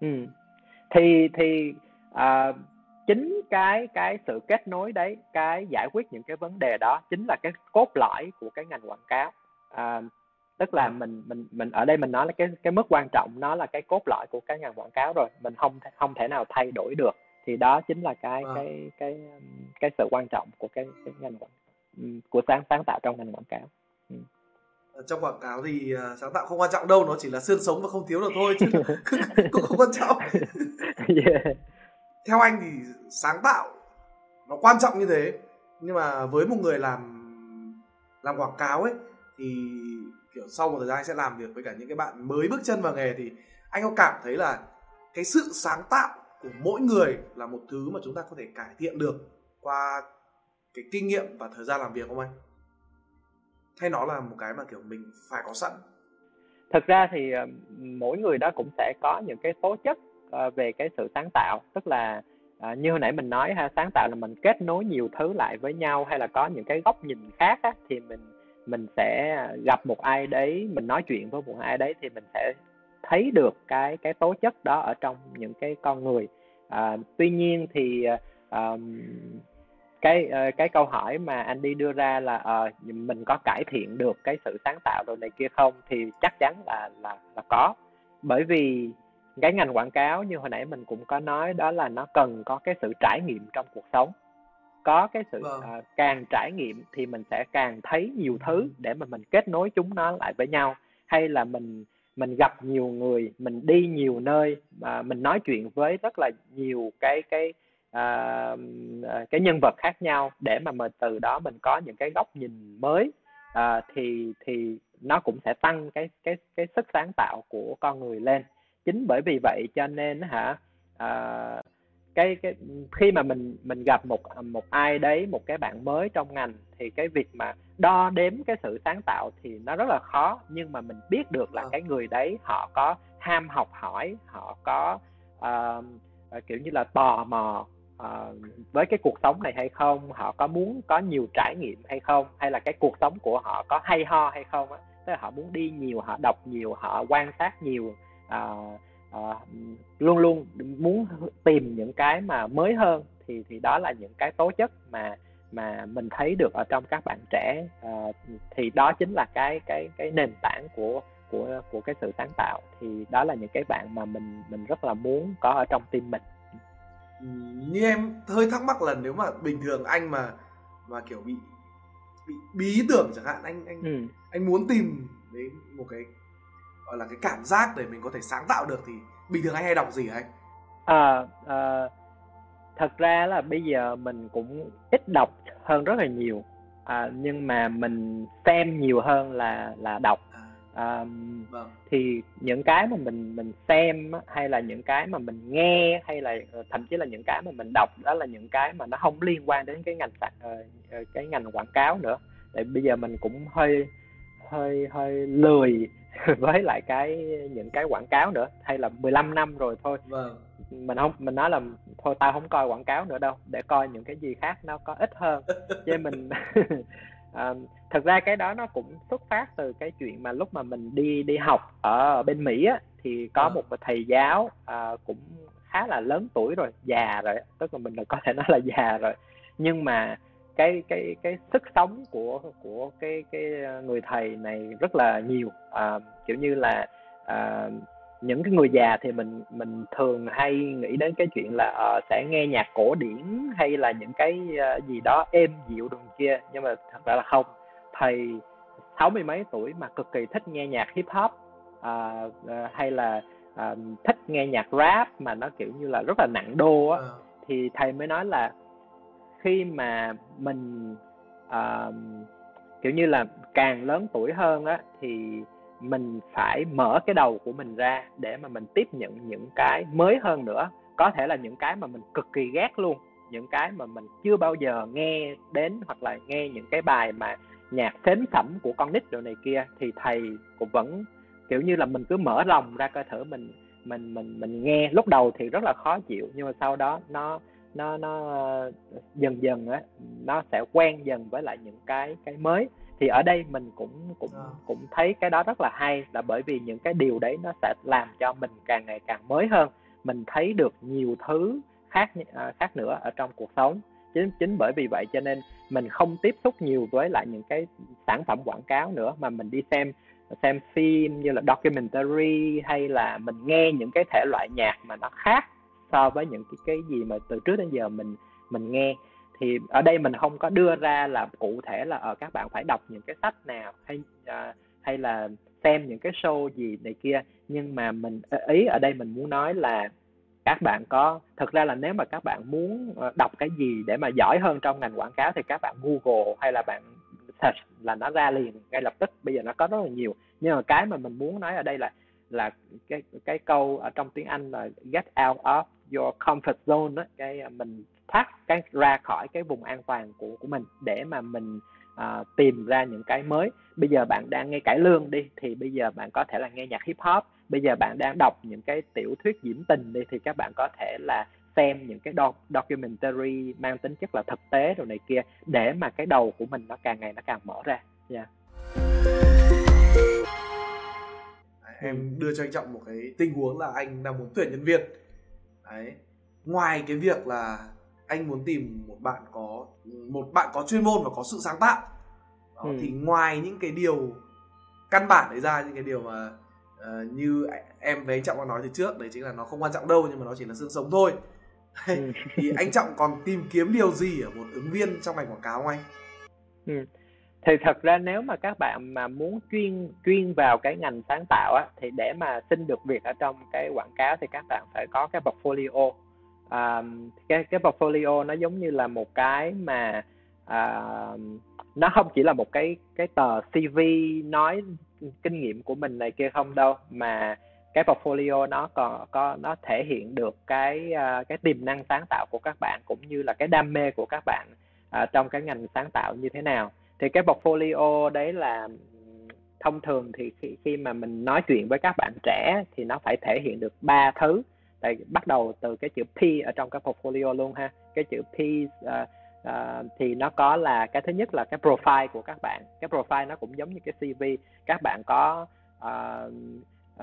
[0.00, 0.26] Ừ.
[0.90, 1.74] thì thì
[2.14, 2.52] à,
[3.06, 7.00] chính cái cái sự kết nối đấy cái giải quyết những cái vấn đề đó
[7.10, 9.32] chính là cái cốt lõi của cái ngành quảng cáo.
[9.70, 10.02] À,
[10.58, 13.30] tức là mình mình mình ở đây mình nói là cái cái mức quan trọng
[13.36, 16.28] nó là cái cốt lõi của cái ngành quảng cáo rồi mình không không thể
[16.28, 17.12] nào thay đổi được.
[17.46, 18.52] Thì đó chính là cái à.
[18.54, 19.20] cái cái
[19.80, 21.50] cái sự quan trọng của cái cái ngành quảng
[22.30, 23.68] của sáng sáng tạo trong ngành quảng cáo.
[24.10, 24.16] Ừ.
[25.06, 27.62] trong quảng cáo thì uh, sáng tạo không quan trọng đâu nó chỉ là xương
[27.62, 28.66] sống và không thiếu được thôi chứ
[29.52, 30.18] cũng không quan trọng.
[31.08, 31.56] Yeah
[32.26, 33.68] theo anh thì sáng tạo
[34.48, 35.38] nó quan trọng như thế,
[35.80, 37.18] nhưng mà với một người làm
[38.22, 38.92] làm quảng cáo ấy,
[39.38, 39.54] thì,
[40.34, 42.48] kiểu, sau một thời gian anh sẽ làm việc với cả những cái bạn mới
[42.48, 43.32] bước chân vào nghề thì
[43.70, 44.58] anh có cảm thấy là
[45.14, 46.08] cái sự sáng tạo
[46.42, 49.14] của mỗi người là một thứ mà chúng ta có thể cải thiện được
[49.60, 50.02] qua
[50.74, 52.30] cái kinh nghiệm và thời gian làm việc không anh?
[53.78, 55.72] Hay nó là một cái mà, kiểu, mình phải có sẵn?
[56.72, 57.46] Thật ra thì ờ,
[57.78, 59.98] mỗi người đó cũng sẽ có những cái tố chất
[60.32, 61.60] Ờ, về cái sự sáng tạo.
[61.74, 62.22] Tức là
[62.60, 65.32] à, như hồi nãy mình nói ha sáng tạo là mình kết nối nhiều thứ
[65.32, 68.20] lại với nhau hay là có những cái góc nhìn khác á, thì mình
[68.66, 72.24] mình sẽ gặp một ai đấy mình nói chuyện với một ai đấy thì mình
[72.34, 72.52] sẽ
[73.02, 76.28] thấy được cái cái tố chất đó ở trong những cái con người.
[76.68, 78.06] À, tuy nhiên thì
[78.50, 78.76] à,
[80.00, 83.98] cái cái câu hỏi mà anh đi đưa ra là à, mình có cải thiện
[83.98, 87.42] được cái sự sáng tạo đồ này kia không thì chắc chắn là là là
[87.48, 87.74] có.
[88.22, 88.90] Bởi vì
[89.40, 92.42] cái ngành quảng cáo như hồi nãy mình cũng có nói đó là nó cần
[92.46, 94.12] có cái sự trải nghiệm trong cuộc sống.
[94.82, 95.60] Có cái sự vâng.
[95.78, 99.48] uh, càng trải nghiệm thì mình sẽ càng thấy nhiều thứ để mà mình kết
[99.48, 100.74] nối chúng nó lại với nhau.
[101.06, 101.84] Hay là mình
[102.16, 106.30] mình gặp nhiều người mình đi nhiều nơi mà mình nói chuyện với rất là
[106.54, 107.52] nhiều cái cái
[107.90, 108.60] uh,
[109.30, 112.36] cái nhân vật khác nhau để mà mình từ đó mình có những cái góc
[112.36, 113.12] nhìn mới
[113.58, 118.00] uh, thì thì nó cũng sẽ tăng cái cái cái sức sáng tạo của con
[118.00, 118.42] người lên
[118.84, 120.58] chính bởi vì vậy cho nên hả
[120.94, 121.64] uh,
[122.14, 122.54] cái cái
[122.92, 126.52] khi mà mình mình gặp một một ai đấy một cái bạn mới trong ngành
[126.78, 130.40] thì cái việc mà đo đếm cái sự sáng tạo thì nó rất là khó.
[130.48, 131.68] Nhưng mà mình biết được là ờ.
[131.72, 134.98] cái người đấy họ có ham học hỏi họ có
[135.38, 135.84] uh,
[136.46, 137.66] kiểu như là tò mò
[138.02, 138.36] uh,
[138.72, 142.00] với cái cuộc sống này hay không họ có muốn có nhiều trải nghiệm hay
[142.00, 144.78] không hay là cái cuộc sống của họ có hay ho hay không á.
[145.06, 147.94] Tức là họ muốn đi nhiều họ đọc nhiều họ quan sát nhiều
[148.36, 148.80] uh,
[149.16, 149.36] uh,
[149.98, 150.46] luôn luôn
[150.78, 151.06] muốn
[151.44, 155.16] tìm những cái mà mới hơn thì thì đó là những cái tố chất mà
[155.52, 157.68] mà mình thấy được ở trong các bạn trẻ.
[157.86, 158.16] Uh,
[158.56, 162.30] thì đó chính là cái cái cái nền tảng của của của cái sự sáng
[162.36, 162.60] tạo.
[162.80, 165.82] Thì đó là những cái bạn mà mình mình rất là muốn có ở trong
[165.90, 166.22] team mình.
[167.72, 170.32] Như em hơi thắc mắc là nếu mà bình thường anh mà
[170.88, 171.34] mà kiểu bị
[172.28, 174.06] bị bí tưởng chẳng hạn anh anh ừ.
[174.30, 176.00] anh muốn tìm đến một cái
[176.92, 178.92] gọi là cái cảm giác để mình có thể sáng tạo được thì
[179.30, 180.24] bình thường anh hay đọc gì anh?
[180.84, 181.88] À, à
[182.76, 185.30] thật ra là bây giờ mình cũng ít đọc
[185.64, 186.44] hơn rất là nhiều.
[186.84, 190.18] À, nhưng mà mình xem nhiều hơn là là đọc.
[190.74, 191.04] À,
[191.50, 191.70] vâng.
[191.90, 196.20] thì những cái mà mình mình xem hay là những cái mà mình nghe hay
[196.20, 198.86] là ờ, thậm chí là những cái mà mình đọc đó là những cái mà
[198.86, 202.18] nó không liên quan đến cái ngành uh, cái ngành quảng cáo nữa.
[202.54, 203.86] Tại bây giờ mình cũng hơi
[204.50, 205.88] hơi hơi lười
[206.38, 207.16] với lại cái
[207.50, 210.36] những cái quảng cáo nữa hay là 15 năm rồi thôi vâng.
[210.70, 211.60] mình không mình nói là
[212.04, 214.78] thôi tao không coi quảng cáo nữa đâu để coi những cái gì khác nó
[214.78, 215.42] có ít hơn
[215.86, 216.28] chứ mình
[217.32, 217.54] à,
[217.90, 220.94] thật ra cái đó nó cũng xuất phát từ cái chuyện mà lúc mà mình
[220.94, 223.64] đi đi học ở bên Mỹ á, thì có vâng.
[223.70, 225.18] một thầy giáo à, cũng
[225.68, 228.98] khá là lớn tuổi rồi già rồi tức là mình có thể nói là già
[228.98, 229.14] rồi
[229.58, 230.16] nhưng mà
[230.56, 233.42] cái cái cái sức sống của của cái cái
[233.84, 235.48] người thầy này rất là nhiều.
[235.70, 236.86] À, kiểu như là
[237.26, 237.68] à,
[238.20, 242.04] những cái người già thì mình mình thường hay nghĩ đến cái chuyện là uh,
[242.10, 244.40] sẽ nghe nhạc cổ điển hay là những cái
[244.78, 247.46] uh, gì đó êm dịu đường kia nhưng mà thật ra là không.
[247.92, 248.28] Thầy
[248.98, 251.30] sáu mươi mấy tuổi mà cực kỳ thích nghe nhạc hip hop
[251.78, 253.20] uh, uh, hay là
[253.54, 256.98] uh, thích nghe nhạc rap mà nó kiểu như là rất là nặng đô á
[257.48, 258.52] thì thầy mới nói là
[259.42, 260.94] khi mà mình
[261.48, 261.94] uh,
[262.82, 263.24] kiểu như là
[263.54, 265.42] càng lớn tuổi hơn á thì
[265.80, 269.84] mình phải mở cái đầu của mình ra để mà mình tiếp nhận những cái
[269.92, 270.70] mới hơn nữa.
[270.96, 272.98] Có thể là những cái mà mình cực kỳ ghét luôn
[273.30, 277.12] những cái mà mình chưa bao giờ nghe đến hoặc là nghe những cái bài
[277.12, 277.36] mà
[277.70, 280.22] nhạc xến sẩm của con nít đồ này kia thì thầy
[280.58, 281.04] cũng vẫn
[281.48, 283.52] kiểu như là mình cứ mở lòng ra coi thử mình
[283.84, 284.90] mình mình mình nghe.
[284.92, 287.38] Lúc đầu thì rất là khó chịu nhưng mà sau đó nó
[287.74, 288.34] nó nó
[289.14, 289.80] dần dần á
[290.24, 292.68] nó sẽ quen dần với lại những cái cái mới.
[293.00, 294.46] Thì ở đây mình cũng cũng à.
[294.66, 297.52] cũng thấy cái đó rất là hay là bởi vì những cái điều đấy nó
[297.62, 299.68] sẽ làm cho mình càng ngày càng mới hơn.
[300.04, 303.80] Mình thấy được nhiều thứ khác à, khác nữa ở trong cuộc sống.
[304.14, 307.42] Chính chính bởi vì vậy cho nên mình không tiếp xúc nhiều với lại những
[307.42, 307.66] cái
[308.06, 309.92] sản phẩm quảng cáo nữa mà mình đi xem
[310.42, 314.96] xem phim như là documentary hay là mình nghe những cái thể loại nhạc mà
[314.96, 315.44] nó khác
[315.92, 318.16] so với những cái cái gì mà từ trước đến giờ mình
[318.50, 318.94] mình nghe.
[319.40, 322.48] Thì ở đây mình không có đưa ra là cụ thể là ở các bạn
[322.48, 325.28] phải đọc những cái sách nào hay uh, hay là
[325.64, 327.22] xem những cái show gì này kia.
[327.48, 329.88] Nhưng mà mình ờ, ý ở đây mình muốn nói là
[330.44, 333.96] các bạn có thực ra là nếu mà các bạn muốn đọc cái gì để
[333.96, 336.82] mà giỏi hơn trong ngành quảng cáo thì các bạn google hay là bạn
[337.42, 339.10] search là nó ra liền ngay lập tức.
[339.22, 340.14] Bây giờ nó có rất là nhiều.
[340.40, 341.92] Nhưng mà cái mà mình muốn nói ở đây là
[342.30, 342.50] là
[342.88, 345.64] cái cái câu ở trong tiếng Anh là get out of
[345.96, 350.12] your comfort zone đó cái à, mình thoát cái ra khỏi cái vùng an toàn
[350.18, 351.60] của của mình để mà mình
[351.94, 353.50] uh, tìm ra những cái mới.
[353.76, 356.48] Bây giờ bạn đang nghe cải lương đi thì bây giờ bạn có thể là
[356.48, 357.24] nghe nhạc hip hop.
[357.48, 360.52] Bây giờ bạn đang đọc những cái tiểu thuyết diễn tình đi thì các bạn
[360.56, 361.26] có thể là
[361.56, 365.72] xem những cái doc, documentary mang tính chất là thực tế rồi này kia để
[365.72, 367.82] mà cái đầu của mình nó càng ngày nó càng mở ra.
[368.10, 368.28] Yeah.
[371.82, 374.64] em đưa cho anh trọng một cái tình huống là anh đang muốn tuyển nhân
[374.64, 374.80] viên
[375.70, 375.94] đấy
[376.44, 377.68] ngoài cái việc là
[378.06, 379.66] anh muốn tìm một bạn có
[380.08, 381.80] một bạn có chuyên môn và có sự sáng tạo
[382.56, 382.76] đó, Ừ.
[382.80, 384.10] thì ngoài những cái điều
[384.90, 386.30] căn bản đấy ra những cái điều mà
[386.78, 387.46] ờ, như
[387.80, 389.88] em với anh trọng có nói từ trước đấy chính là nó không quan trọng
[389.88, 391.12] đâu nhưng mà nó chỉ là xương sống thôi
[391.86, 392.12] Ừ.
[392.36, 395.40] thì anh trọng còn tìm kiếm điều gì ở một ứng viên trong ngành quảng
[395.40, 395.78] cáo không anh
[396.66, 396.84] Ừ.
[397.46, 401.24] Thì thật ra nếu mà các bạn mà muốn chuyên chuyên vào cái ngành sáng
[401.28, 404.44] tạo á thì để mà xin được việc ở trong cái quảng cáo thì các
[404.48, 405.92] bạn phải có cái portfolio.
[406.48, 406.82] À,
[407.28, 410.02] cái cái portfolio nó giống như là một cái mà
[410.44, 410.82] à,
[411.74, 413.78] nó không chỉ là một cái cái tờ CV
[414.24, 414.62] nói
[415.22, 417.36] kinh nghiệm của mình này kia không đâu mà
[417.74, 422.04] cái portfolio nó còn có nó thể hiện được cái ờ, cái tiềm năng sáng
[422.10, 424.46] tạo của các bạn cũng như là cái đam mê của các bạn
[424.90, 426.70] à, trong cái ngành sáng tạo như thế nào
[427.02, 428.68] thì cái portfolio đấy là
[429.60, 432.98] thông thường thì khi khi mà mình nói chuyện với các bạn trẻ thì nó
[432.98, 434.42] phải thể hiện được ba thứ.
[434.80, 437.72] Tại bắt đầu từ cái chữ P ở trong cái portfolio luôn ha.
[437.94, 439.08] Cái chữ P uh,
[439.48, 442.62] uh, thì nó có là cái thứ nhất là cái profile của các bạn.
[442.80, 444.24] Cái profile nó cũng giống như cái CV
[444.66, 445.46] các bạn có
[445.78, 446.32] uh,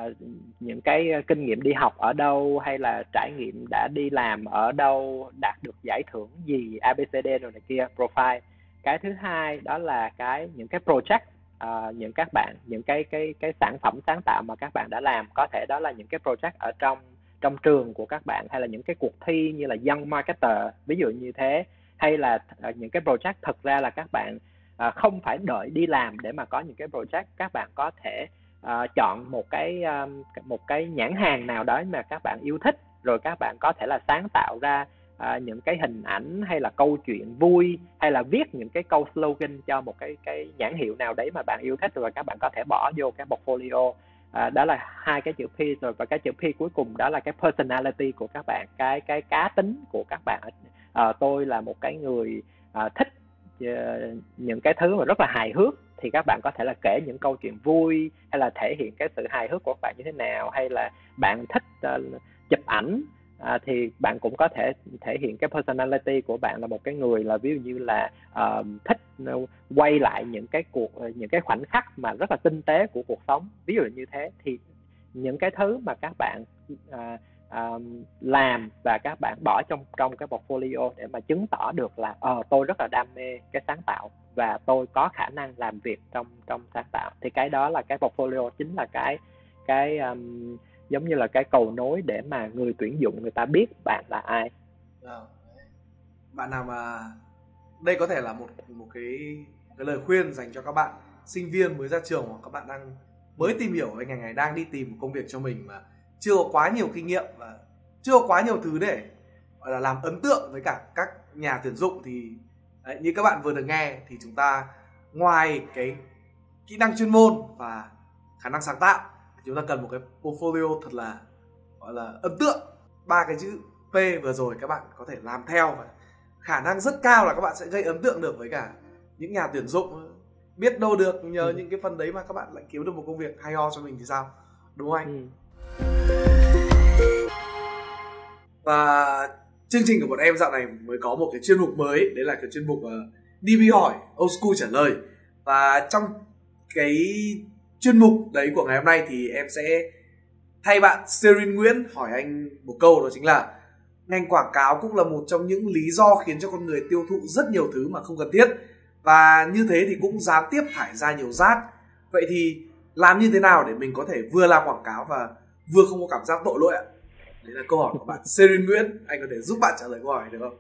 [0.06, 0.18] uh,
[0.60, 4.46] những cái kinh nghiệm đi học ở đâu hay là trải nghiệm đã đi làm
[4.46, 8.40] ở đâu đạt được giải thưởng gì ABCD rồi này kia profile
[8.84, 11.20] cái thứ hai đó là cái những cái project
[11.64, 14.88] uh, những các bạn những cái cái cái sản phẩm sáng tạo mà các bạn
[14.90, 15.28] đã làm.
[15.34, 17.00] Có thể đó là những cái project ở trong
[17.42, 20.58] trong trường của các bạn hay là những cái cuộc thi như là Young Marketer
[20.86, 21.64] ví dụ như thế.
[21.98, 24.38] Hay là uh, những cái project thực ra là các bạn
[24.88, 27.24] uh, không phải đợi đi làm để mà có những cái project.
[27.38, 28.28] Các bạn có thể
[28.66, 30.08] uh, chọn một cái à,
[30.44, 33.74] một cái nhãn hàng nào đó mà các bạn yêu thích rồi các bạn có
[33.74, 34.86] thể là sáng tạo ra
[35.20, 38.84] à, những cái hình ảnh hay là câu chuyện vui hay là viết những cái
[38.84, 42.12] câu slogan cho một cái cái nhãn hiệu nào đấy mà bạn yêu thích rồi
[42.12, 43.94] các bạn có thể bỏ vô cái portfolio.
[44.32, 47.10] À, đó là hai cái chữ P rồi và cái chữ P cuối cùng đó
[47.10, 50.42] là cái personality của các bạn cái cái cá tính của các bạn.
[50.94, 52.42] À, tôi là một cái người
[52.74, 53.08] à, thích
[53.64, 56.74] uh, những cái thứ mà rất là hài hước thì các bạn có thể là
[56.82, 59.80] kể những câu chuyện vui hay là thể hiện cái sự hài hước của các
[59.82, 61.64] bạn như thế nào hay là bạn thích
[61.96, 63.02] uh, chụp ảnh
[63.40, 64.72] à, thì bạn cũng có thể
[65.02, 68.12] thể hiện cái personality của bạn là một cái người là ví dụ như là
[68.32, 69.34] uh, thích ờ,
[69.76, 72.88] quay lại những cái cuộc ờ, những cái khoảnh khắc mà rất là tinh tế
[72.88, 73.50] của cuộc sống.
[73.66, 74.60] Ví dụ như thế thì
[75.14, 76.44] những cái thứ mà các bạn
[76.90, 77.20] uh,
[77.50, 77.82] uh,
[78.22, 82.16] làm và các bạn bỏ trong trong cái portfolio để mà chứng tỏ được là
[82.20, 85.80] ờ tôi rất là đam mê cái sáng tạo và tôi có khả năng làm
[85.80, 89.18] việc trong trong sáng tạo thì cái đó là cái portfolio chính là cái
[89.68, 90.58] cái um,
[90.90, 94.06] giống như là cái cầu nối để mà người tuyển dụng người ta biết bạn
[94.10, 94.52] là ai.
[95.02, 95.20] Dạ.
[96.32, 97.00] Bạn nào mà
[97.84, 99.46] đây có thể là một một cái
[99.78, 100.94] cái lời khuyên dành cho các bạn
[101.26, 102.96] sinh viên mới ra trường hoặc các bạn đang
[103.38, 105.82] mới tìm hiểu về ngành này đang đi tìm một công việc cho mình mà
[106.20, 107.60] chưa có quá nhiều kinh nghiệm và
[108.02, 109.10] chưa có quá nhiều thứ để
[109.60, 112.32] gọi là làm ấn tượng với cả các nhà tuyển dụng thì
[112.84, 114.68] đấy, như các bạn vừa được nghe thì chúng ta
[115.14, 115.96] ngoài cái
[116.68, 117.90] kỹ năng chuyên môn và
[118.40, 119.10] khả năng sáng tạo
[119.50, 121.20] chúng ta cần một cái portfolio thật là
[121.80, 122.60] gọi là ấn tượng.
[123.06, 123.58] Ba cái chữ
[123.92, 125.86] P vừa rồi các bạn có thể làm theo và
[126.40, 128.74] khả năng rất cao là các bạn sẽ gây ấn tượng được với cả
[129.18, 130.16] những nhà tuyển dụng.
[130.58, 131.54] Biết đâu được nhờ ừ.
[131.58, 133.70] những cái phần đấy mà các bạn lại kiếm được một công việc hay ho
[133.76, 134.32] cho mình thì sao?
[134.76, 135.30] Đúng không anh?
[135.80, 137.28] Ừ.
[138.64, 139.30] và
[139.70, 142.00] chương trình của bọn em dạo này mới có một cái chuyên mục mới.
[142.16, 142.92] Đấy là cái chuyên mục uh,
[143.42, 143.94] DB hỏi
[144.24, 144.96] Old School trả lời.
[145.44, 146.04] Và trong
[146.76, 146.98] cái
[147.80, 148.12] chuyên mục.
[148.34, 149.92] Đấy của ngày hôm nay thì em sẽ
[150.64, 153.54] thay bạn Serin Nguyễn hỏi anh một câu đó chính là
[154.08, 157.06] ngành quảng cáo cũng là một trong những lý do khiến cho con người tiêu
[157.10, 158.48] thụ rất nhiều thứ mà không cần thiết.
[159.04, 161.58] Và như thế thì cũng gián tiếp thải ra nhiều rác.
[162.12, 162.62] Vậy thì
[162.96, 165.30] làm như thế nào để mình có thể vừa làm quảng cáo và
[165.74, 166.84] vừa không có cảm giác tội lỗi ạ?
[167.44, 169.06] Đấy là câu hỏi của bạn Serin Nguyễn.
[169.08, 170.58] Anh có thể giúp bạn trả lời câu hỏi được không?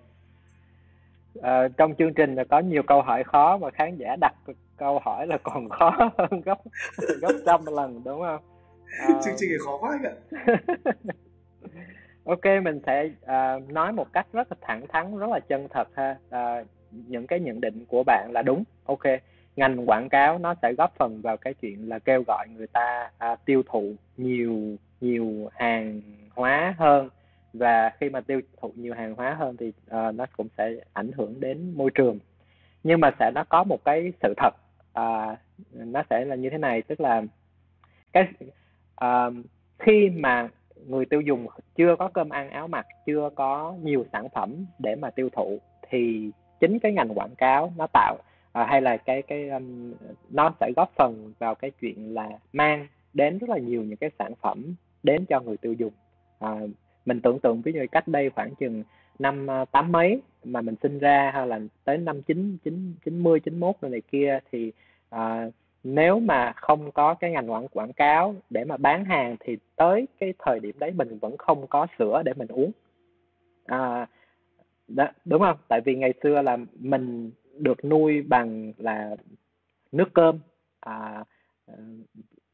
[1.41, 4.33] À, trong chương trình là có nhiều câu hỏi khó mà khán giả đặt
[4.79, 6.57] câu hỏi là còn khó hơn gấp
[7.21, 8.41] gấp trăm lần đúng không?
[8.99, 9.21] À...
[9.25, 10.13] chương trình này khó quá ạ.
[12.25, 15.87] Ok mình sẽ uh, nói một cách rất là thẳng thắn rất là chân thật
[15.95, 16.15] ha.
[16.27, 18.63] Uh, những cái nhận định của bạn là đúng.
[18.85, 19.03] Ok
[19.55, 23.11] ngành quảng cáo nó sẽ góp phần vào cái chuyện là kêu gọi người ta
[23.31, 26.01] uh, tiêu thụ nhiều nhiều hàng
[26.35, 27.09] hóa hơn.
[27.53, 31.11] Và khi mà tiêu thụ nhiều hàng hóa hơn thì uh, nó cũng sẽ ảnh
[31.17, 32.19] hưởng đến môi trường.
[32.83, 34.53] Nhưng mà sẽ nó có một cái sự thật
[34.93, 35.37] à,
[35.73, 37.21] nó sẽ là như thế này tức là
[38.13, 38.27] cái
[38.95, 39.29] à,
[39.79, 40.49] khi mà
[40.87, 44.95] người tiêu dùng chưa có cơm ăn áo mặc chưa có nhiều sản phẩm để
[44.95, 45.59] mà tiêu thụ
[45.89, 48.17] thì chính cái ngành quảng cáo nó tạo
[48.51, 49.93] à, hay là cái cái um,
[50.29, 54.09] nó sẽ góp phần vào cái chuyện là mang đến rất là nhiều những cái
[54.19, 55.93] sản phẩm đến cho người tiêu dùng.
[56.39, 56.59] À,
[57.05, 58.83] mình tưởng tượng ví dụ cách đây khoảng chừng
[59.19, 63.23] năm à, tám mấy mà mình sinh ra hay là tới năm chín chín chín
[63.23, 64.71] mươi chín mốt này kia thì
[65.09, 65.49] à,
[65.83, 70.07] nếu mà không có cái ngành quảng quảng cáo để mà bán hàng thì tới
[70.19, 72.71] cái thời điểm đấy mình vẫn không có sữa để mình uống.
[73.65, 74.07] À,
[74.87, 75.57] đó, đúng không?
[75.67, 79.15] Tại vì ngày xưa là mình được nuôi bằng là
[79.91, 80.39] nước cơm
[80.79, 81.23] à,
[81.65, 81.73] ờ,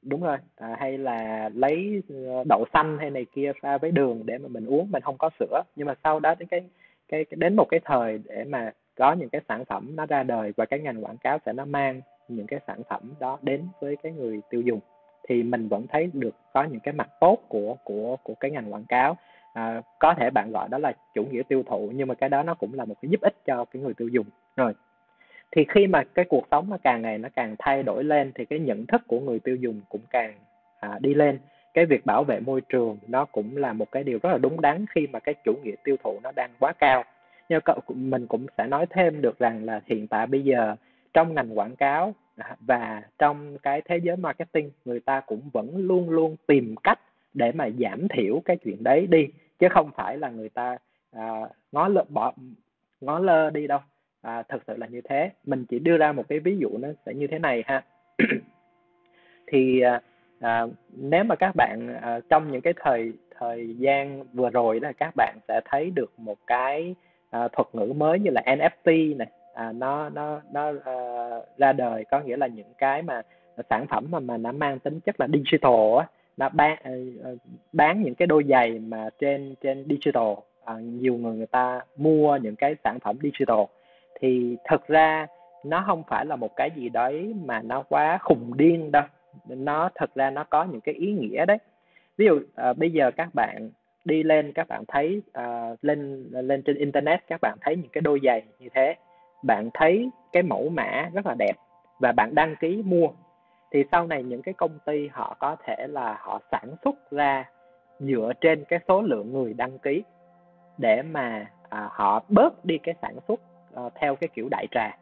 [0.02, 4.22] đúng rồi à, hay là lấy ờ, đậu xanh hay này kia pha với đường
[4.26, 5.62] để mà mình uống mình không có sữa.
[5.76, 6.64] Nhưng mà sau đó đến cái
[7.08, 10.54] cái, đến một cái thời để mà có những cái sản phẩm nó ra đời
[10.58, 13.96] và cái ngành quảng cáo sẽ nó mang những cái sản phẩm đó đến với
[14.04, 14.80] cái người tiêu dùng
[15.28, 18.74] thì mình vẫn thấy được có những cái mặt tốt của của của cái ngành
[18.74, 19.18] quảng cáo.
[19.54, 22.44] À, có thể bạn gọi đó là chủ nghĩa tiêu thụ nhưng mà cái đó
[22.44, 24.26] nó cũng là một cái giúp ích cho cái người tiêu dùng.
[24.56, 24.74] Rồi
[25.52, 28.46] thì khi mà cái cuộc sống nó càng ngày nó càng thay đổi lên thì
[28.46, 30.34] cái nhận thức của người tiêu dùng cũng càng
[30.80, 31.40] à, đi lên
[31.76, 34.62] cái việc bảo vệ môi trường nó cũng là một cái điều rất là đúng
[34.62, 37.04] đắn khi mà cái chủ nghĩa tiêu thụ nó đang quá cao.
[37.50, 40.76] Nhưng mình cũng sẽ nói thêm được rằng là hiện tại bây giờ
[41.14, 42.16] trong ngành quảng cáo
[42.60, 47.00] và trong cái thế giới marketing người ta cũng vẫn luôn luôn tìm cách
[47.34, 49.28] để mà giảm thiểu cái chuyện đấy đi
[49.60, 50.78] chứ không phải là người ta
[51.12, 52.34] à, ngó lơ bỏ
[53.02, 53.80] ngó lơ đi đâu.
[54.22, 55.32] À, thật sự là như thế.
[55.46, 57.84] Mình chỉ đưa ra một cái ví dụ nó sẽ như thế này ha.
[59.48, 60.02] Thì à,
[60.40, 64.92] à, nếu mà các bạn à, trong những cái thời thời gian vừa rồi là
[64.92, 66.96] các bạn sẽ thấy được một cái
[67.30, 69.28] à, thuật ngữ mới như là NFT này.
[69.54, 70.96] À, nó nó nó à,
[71.58, 73.22] ra đời có nghĩa là những cái mà
[73.70, 76.08] sản phẩm mà mà nó mang tính chất là digital á
[76.38, 76.92] nó bán à,
[77.24, 77.30] à,
[77.74, 80.34] bán những cái đôi giày mà trên trên digital.
[80.66, 83.60] À, nhiều người người ta mua những cái sản phẩm digital.
[84.20, 85.28] Thì thực ra
[85.66, 89.04] nó không phải là một cái gì đấy mà nó quá khùng điên đâu
[89.48, 91.58] nó thật ra nó có những cái ý nghĩa đấy.
[92.18, 93.70] Ví dụ uh, bây giờ các bạn
[94.06, 98.02] đi lên các bạn thấy uh, lên lên trên internet các bạn thấy những cái
[98.02, 98.96] đôi giày như thế.
[99.44, 101.54] Bạn thấy cái mẫu mã rất là đẹp
[102.00, 103.08] và bạn đăng ký mua.
[103.72, 107.50] Thì sau này những cái công ty họ có thể là họ sản xuất ra
[108.00, 110.04] dựa trên cái số lượng người đăng ký
[110.78, 113.40] để mà à, họ bớt đi cái sản xuất
[113.80, 114.98] uh, theo cái kiểu đại trà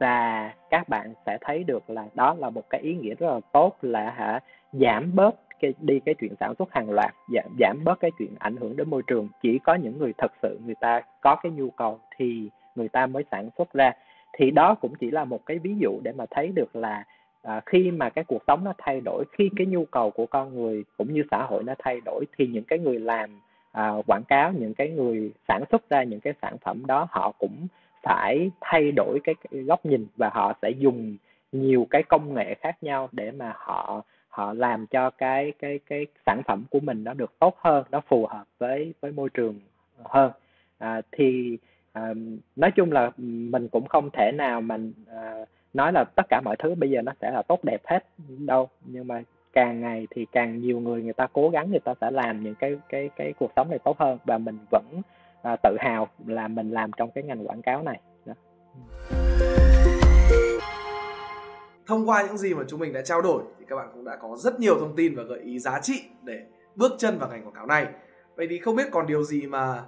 [0.00, 3.40] và các bạn sẽ thấy được là đó là một cái ý nghĩa rất là
[3.52, 4.40] tốt là hả
[4.72, 8.34] giảm bớt cái đi cái chuyện sản xuất hàng loạt giảm giảm bớt cái chuyện
[8.38, 9.28] ảnh hưởng đến môi trường.
[9.42, 13.06] Chỉ có những người thật sự người ta có cái nhu cầu thì người ta
[13.06, 13.92] mới sản xuất ra.
[14.32, 17.04] Thì đó cũng chỉ là một cái ví dụ để mà thấy được là
[17.42, 20.54] à, khi mà cái cuộc sống nó thay đổi khi cái nhu cầu của con
[20.54, 23.40] người cũng như xã hội nó thay đổi thì những cái người làm
[23.72, 27.32] à, quảng cáo những cái người sản xuất ra những cái sản phẩm đó họ
[27.38, 27.66] cũng
[28.02, 31.16] phải thay đổi cái, cái góc nhìn và họ sẽ dùng
[31.52, 36.06] nhiều cái công nghệ khác nhau để mà họ họ làm cho cái cái cái
[36.26, 39.54] sản phẩm của mình nó được tốt hơn nó phù hợp với với môi trường
[40.04, 40.32] hơn.
[40.78, 41.58] À, thì
[41.92, 42.14] à,
[42.56, 45.44] nói chung là mình cũng không thể nào mình à,
[45.74, 48.04] nói là tất cả mọi thứ bây giờ nó sẽ là tốt đẹp hết
[48.46, 48.68] đâu.
[48.84, 49.22] Nhưng mà
[49.52, 52.54] càng ngày thì càng nhiều người người ta cố gắng người ta sẽ làm những
[52.54, 54.84] cái cái cái cuộc sống này tốt hơn và mình vẫn
[55.42, 58.00] à, tự hào là mình làm trong cái ngành quảng cáo này.
[58.24, 58.34] Đó.
[61.86, 64.16] thông qua những gì mà chúng mình đã trao đổi thì các bạn cũng đã
[64.16, 67.44] có rất nhiều thông tin và gợi ý giá trị để bước chân vào ngành
[67.44, 67.86] quảng cáo này.
[68.36, 69.84] Vậy thì không biết còn điều gì mà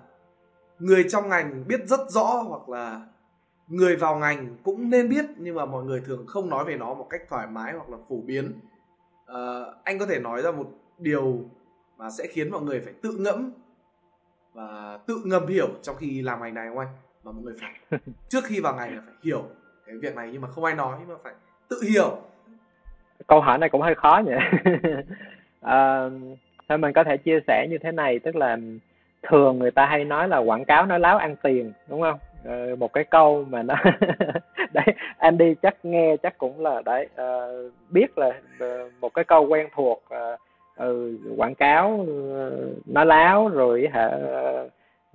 [0.79, 3.07] người trong ngành biết rất rõ hoặc là
[3.69, 6.95] người vào ngành cũng nên biết nhưng mà mọi người thường không nói về nó
[6.95, 8.61] một cách thoải mái hoặc là phổ biến?
[9.27, 10.67] À, anh có thể nói ra một
[10.99, 11.39] điều
[11.97, 13.53] mà sẽ khiến mọi người phải tự ngẫm
[14.55, 16.89] và tự ngầm hiểu trong khi làm ngành này không anh?
[17.25, 19.45] Mà mọi người phải trước khi vào ngành là phải hiểu
[19.87, 21.33] cái việc này nhưng mà không ai nói mà phải
[21.69, 22.19] tự hiểu.
[23.27, 24.33] Câu hỏi này cũng hơi khó nhỉ?
[25.61, 26.09] À,
[26.69, 28.59] thôi mình có thể chia sẻ như thế này tức là
[29.23, 32.19] thường người ta hay nói là quảng cáo nói láo ăn tiền đúng không?
[32.45, 33.75] Ờ, một cái câu mà nó
[34.73, 34.87] đấy
[35.19, 38.29] Andy chắc nghe chắc cũng là đấy uh, biết là
[38.65, 40.41] uh, một cái câu quen thuộc uh,
[40.77, 44.11] ừ, quảng cáo uh, nói láo rồi hả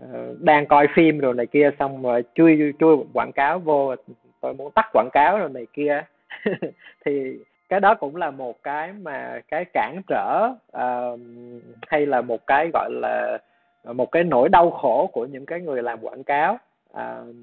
[0.03, 3.95] uh, đang coi phim rồi này kia xong rồi chui chui quảng cáo vô
[4.41, 6.03] tôi muốn tắt quảng cáo rồi này kia.
[7.05, 7.38] Thì
[7.70, 11.20] cái đó cũng là một cái mà cái cản trở uh,
[11.88, 13.38] hay là một cái gọi là
[13.84, 16.60] một cái nỗi đau khổ của những cái người làm quảng cáo.
[16.93, 17.36] Uh,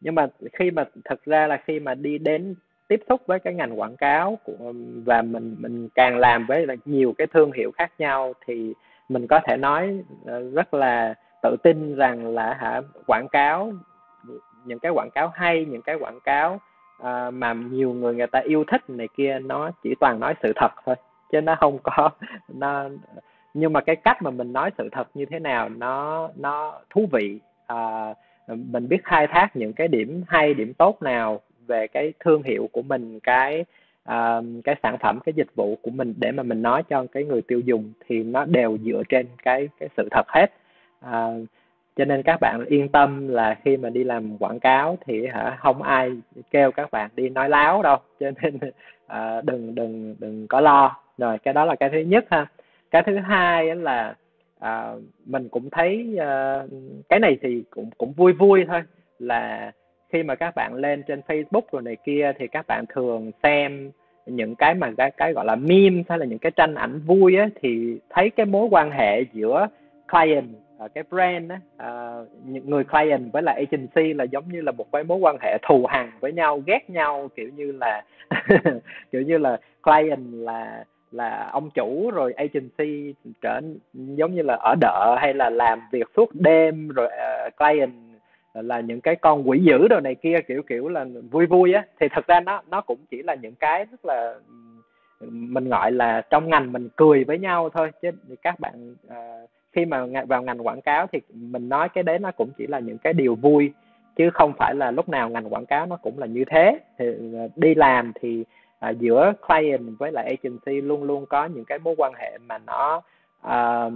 [0.00, 2.54] nhưng mà khi mà thật ra là khi mà đi đến
[2.88, 4.72] tiếp xúc với cái ngành quảng cáo của
[5.04, 8.74] và mình mình càng làm với là nhiều cái thương hiệu khác nhau thì
[9.08, 13.72] mình có thể nói ờ, rất là tự tin rằng là hả quảng cáo
[14.64, 16.60] những cái quảng cáo hay những cái quảng cáo
[17.02, 20.52] uh, mà nhiều người người ta yêu thích này kia nó chỉ toàn nói sự
[20.56, 20.96] thật thôi
[21.32, 22.10] chứ nó không có
[22.48, 22.88] nó
[23.54, 27.08] nhưng mà cái cách mà mình nói sự thật như thế nào nó nó thú
[27.12, 27.40] vị.
[27.72, 28.16] Uh,
[28.48, 32.68] mình biết khai thác những cái điểm hay điểm tốt nào về cái thương hiệu
[32.72, 33.64] của mình cái
[34.08, 37.24] uh, cái sản phẩm cái dịch vụ của mình để mà mình nói cho cái
[37.24, 40.52] người tiêu dùng thì nó đều dựa trên cái cái sự thật hết.
[41.04, 41.46] Uh,
[41.96, 45.56] cho nên các bạn yên tâm là khi mà đi làm quảng cáo thì hả
[45.58, 46.10] không ai
[46.50, 47.96] kêu các bạn đi nói láo đâu.
[48.20, 48.58] Cho nên
[49.06, 50.96] uh, đừng đừng đừng có lo.
[51.18, 52.46] Rồi cái đó là cái thứ nhất ha.
[52.90, 54.14] Cái thứ hai là
[54.60, 54.94] à,
[55.26, 56.70] mình cũng thấy uh,
[57.08, 58.82] cái này thì cũng cũng vui vui thôi
[59.18, 59.72] là
[60.16, 63.90] khi mà các bạn lên trên Facebook rồi này kia thì các bạn thường xem
[64.26, 67.36] những cái mà cái cái gọi là meme hay là những cái tranh ảnh vui
[67.36, 69.66] á thì thấy cái mối quan hệ giữa
[70.12, 70.48] client
[70.94, 74.92] cái brand á à, những người client với lại agency là giống như là một
[74.92, 78.04] cái mối quan hệ thù hằn với nhau ghét nhau kiểu như là
[79.12, 83.60] kiểu như là client là là ông chủ rồi agency trở
[83.92, 87.92] giống như là ở đợ hay là làm việc suốt đêm rồi uh, client
[88.56, 91.72] Ờ, là những cái con quỷ dữ đồ này kia kiểu kiểu là vui vui
[91.72, 91.84] á.
[92.00, 94.34] Thì thật ra nó nó cũng chỉ là những cái rất là
[95.30, 97.90] mình gọi là trong ngành mình cười với nhau thôi.
[98.02, 98.10] Chứ
[98.42, 102.30] các bạn uh, khi mà vào ngành quảng cáo thì mình nói cái đấy nó
[102.30, 103.72] cũng chỉ là những cái điều vui
[104.16, 106.78] chứ không phải là lúc nào ngành quảng cáo nó cũng là như thế.
[106.98, 108.44] Thì ờ, đi làm thì
[108.78, 112.58] à, giữa client với lại agency luôn luôn có những cái mối quan hệ mà
[112.58, 113.02] nó
[113.46, 113.92] uh,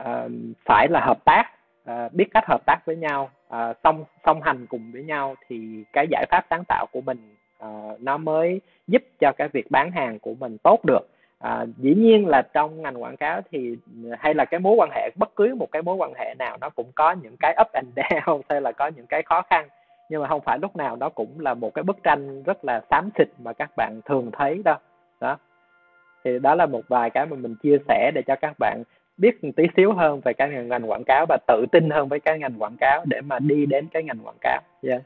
[0.00, 0.30] uh,
[0.64, 1.44] phải là hợp tác.
[1.84, 5.84] À, biết cách hợp tác với nhau uh, song song hành cùng với nhau thì
[5.92, 9.90] cái giải pháp sáng tạo của mình uh, nó mới giúp cho cái việc bán
[9.90, 11.08] hàng của mình tốt được.
[11.42, 13.76] À, dĩ nhiên là trong ngành quảng cáo thì
[14.18, 16.70] hay là cái mối quan hệ bất cứ một cái mối quan hệ nào nó
[16.70, 19.68] cũng có những cái up and down hay là có những cái khó khăn.
[20.08, 22.80] Nhưng mà không phải lúc nào nó cũng là một cái bức tranh rất là
[22.90, 24.76] xám xịt mà các bạn thường thấy đâu.
[25.20, 25.38] Đó.
[26.24, 28.82] Thì đó là một vài cái mà mình chia sẻ để cho các bạn
[29.22, 32.08] biết một tí xíu hơn về cái ngành, ngành quảng cáo và tự tin hơn
[32.08, 35.02] với cái ngành quảng cáo để mà đi đến cái ngành quảng cáo yeah.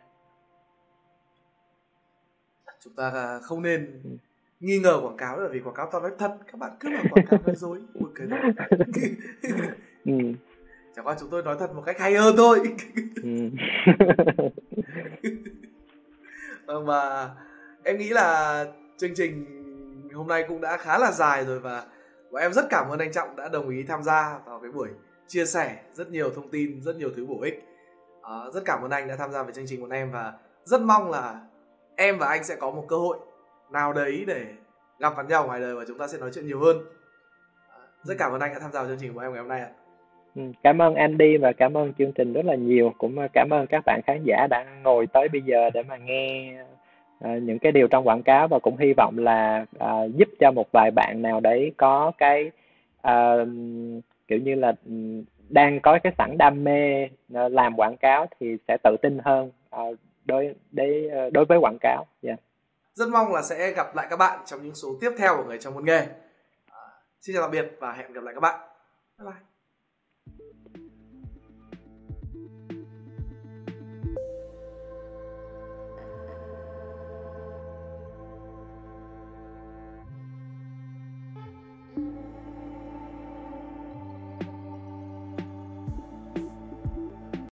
[2.81, 4.11] chúng ta không nên ừ.
[4.61, 7.05] nghi ngờ quảng cáo là vì quảng cáo toàn nói thật các bạn cứ bảo
[7.11, 8.29] quảng cáo nói dối buồn cười
[10.05, 10.13] ừ
[10.97, 12.61] chẳng qua chúng tôi nói thật một cách hay hơn thôi
[13.23, 13.51] ừ.
[16.85, 17.31] vâng
[17.83, 18.65] em nghĩ là
[18.97, 19.47] chương trình
[20.15, 21.87] hôm nay cũng đã khá là dài rồi và
[22.37, 24.89] và em rất cảm ơn anh trọng đã đồng ý tham gia vào cái buổi
[25.27, 27.65] chia sẻ rất nhiều thông tin rất nhiều thứ bổ ích.
[28.23, 30.33] À, rất cảm ơn anh đã tham gia vào chương trình của em và
[30.65, 31.41] rất mong là
[31.97, 33.19] em và anh sẽ có một cơ hội
[33.73, 34.47] nào đấy để
[34.99, 36.77] gặp mặt nhau ngoài đời và chúng ta sẽ nói chuyện nhiều hơn.
[37.69, 39.49] À, rất cảm ơn anh đã tham gia vào chương trình của em ngày hôm
[39.49, 39.71] nay ạ.
[40.35, 42.93] Ừ, cảm ơn Andy và cảm ơn chương trình rất là nhiều.
[42.99, 45.97] Cũng ờ, cảm ơn các bạn khán giả đã ngồi tới bây giờ để mà
[45.97, 46.55] nghe
[47.25, 50.51] uh, những cái điều trong quảng cáo và cũng hy vọng là uh, giúp cho
[50.51, 52.51] một vài bạn nào đấy có cái
[53.09, 53.49] uh,
[54.29, 54.93] kiểu như là ừ,
[55.49, 59.99] đang có cái sẵn đam mê làm quảng cáo thì sẽ tự tin hơn uh,
[60.25, 62.07] đối để đối với quảng cáo.
[62.23, 62.39] Yeah.
[62.95, 65.59] Rất mong là sẽ gặp lại các bạn trong những số tiếp theo của người
[65.59, 66.01] trong môn nghề.
[66.01, 66.09] Uh,
[67.21, 68.61] xin chào tạm biệt và hẹn gặp lại các bạn.
[69.19, 69.56] Bye bye.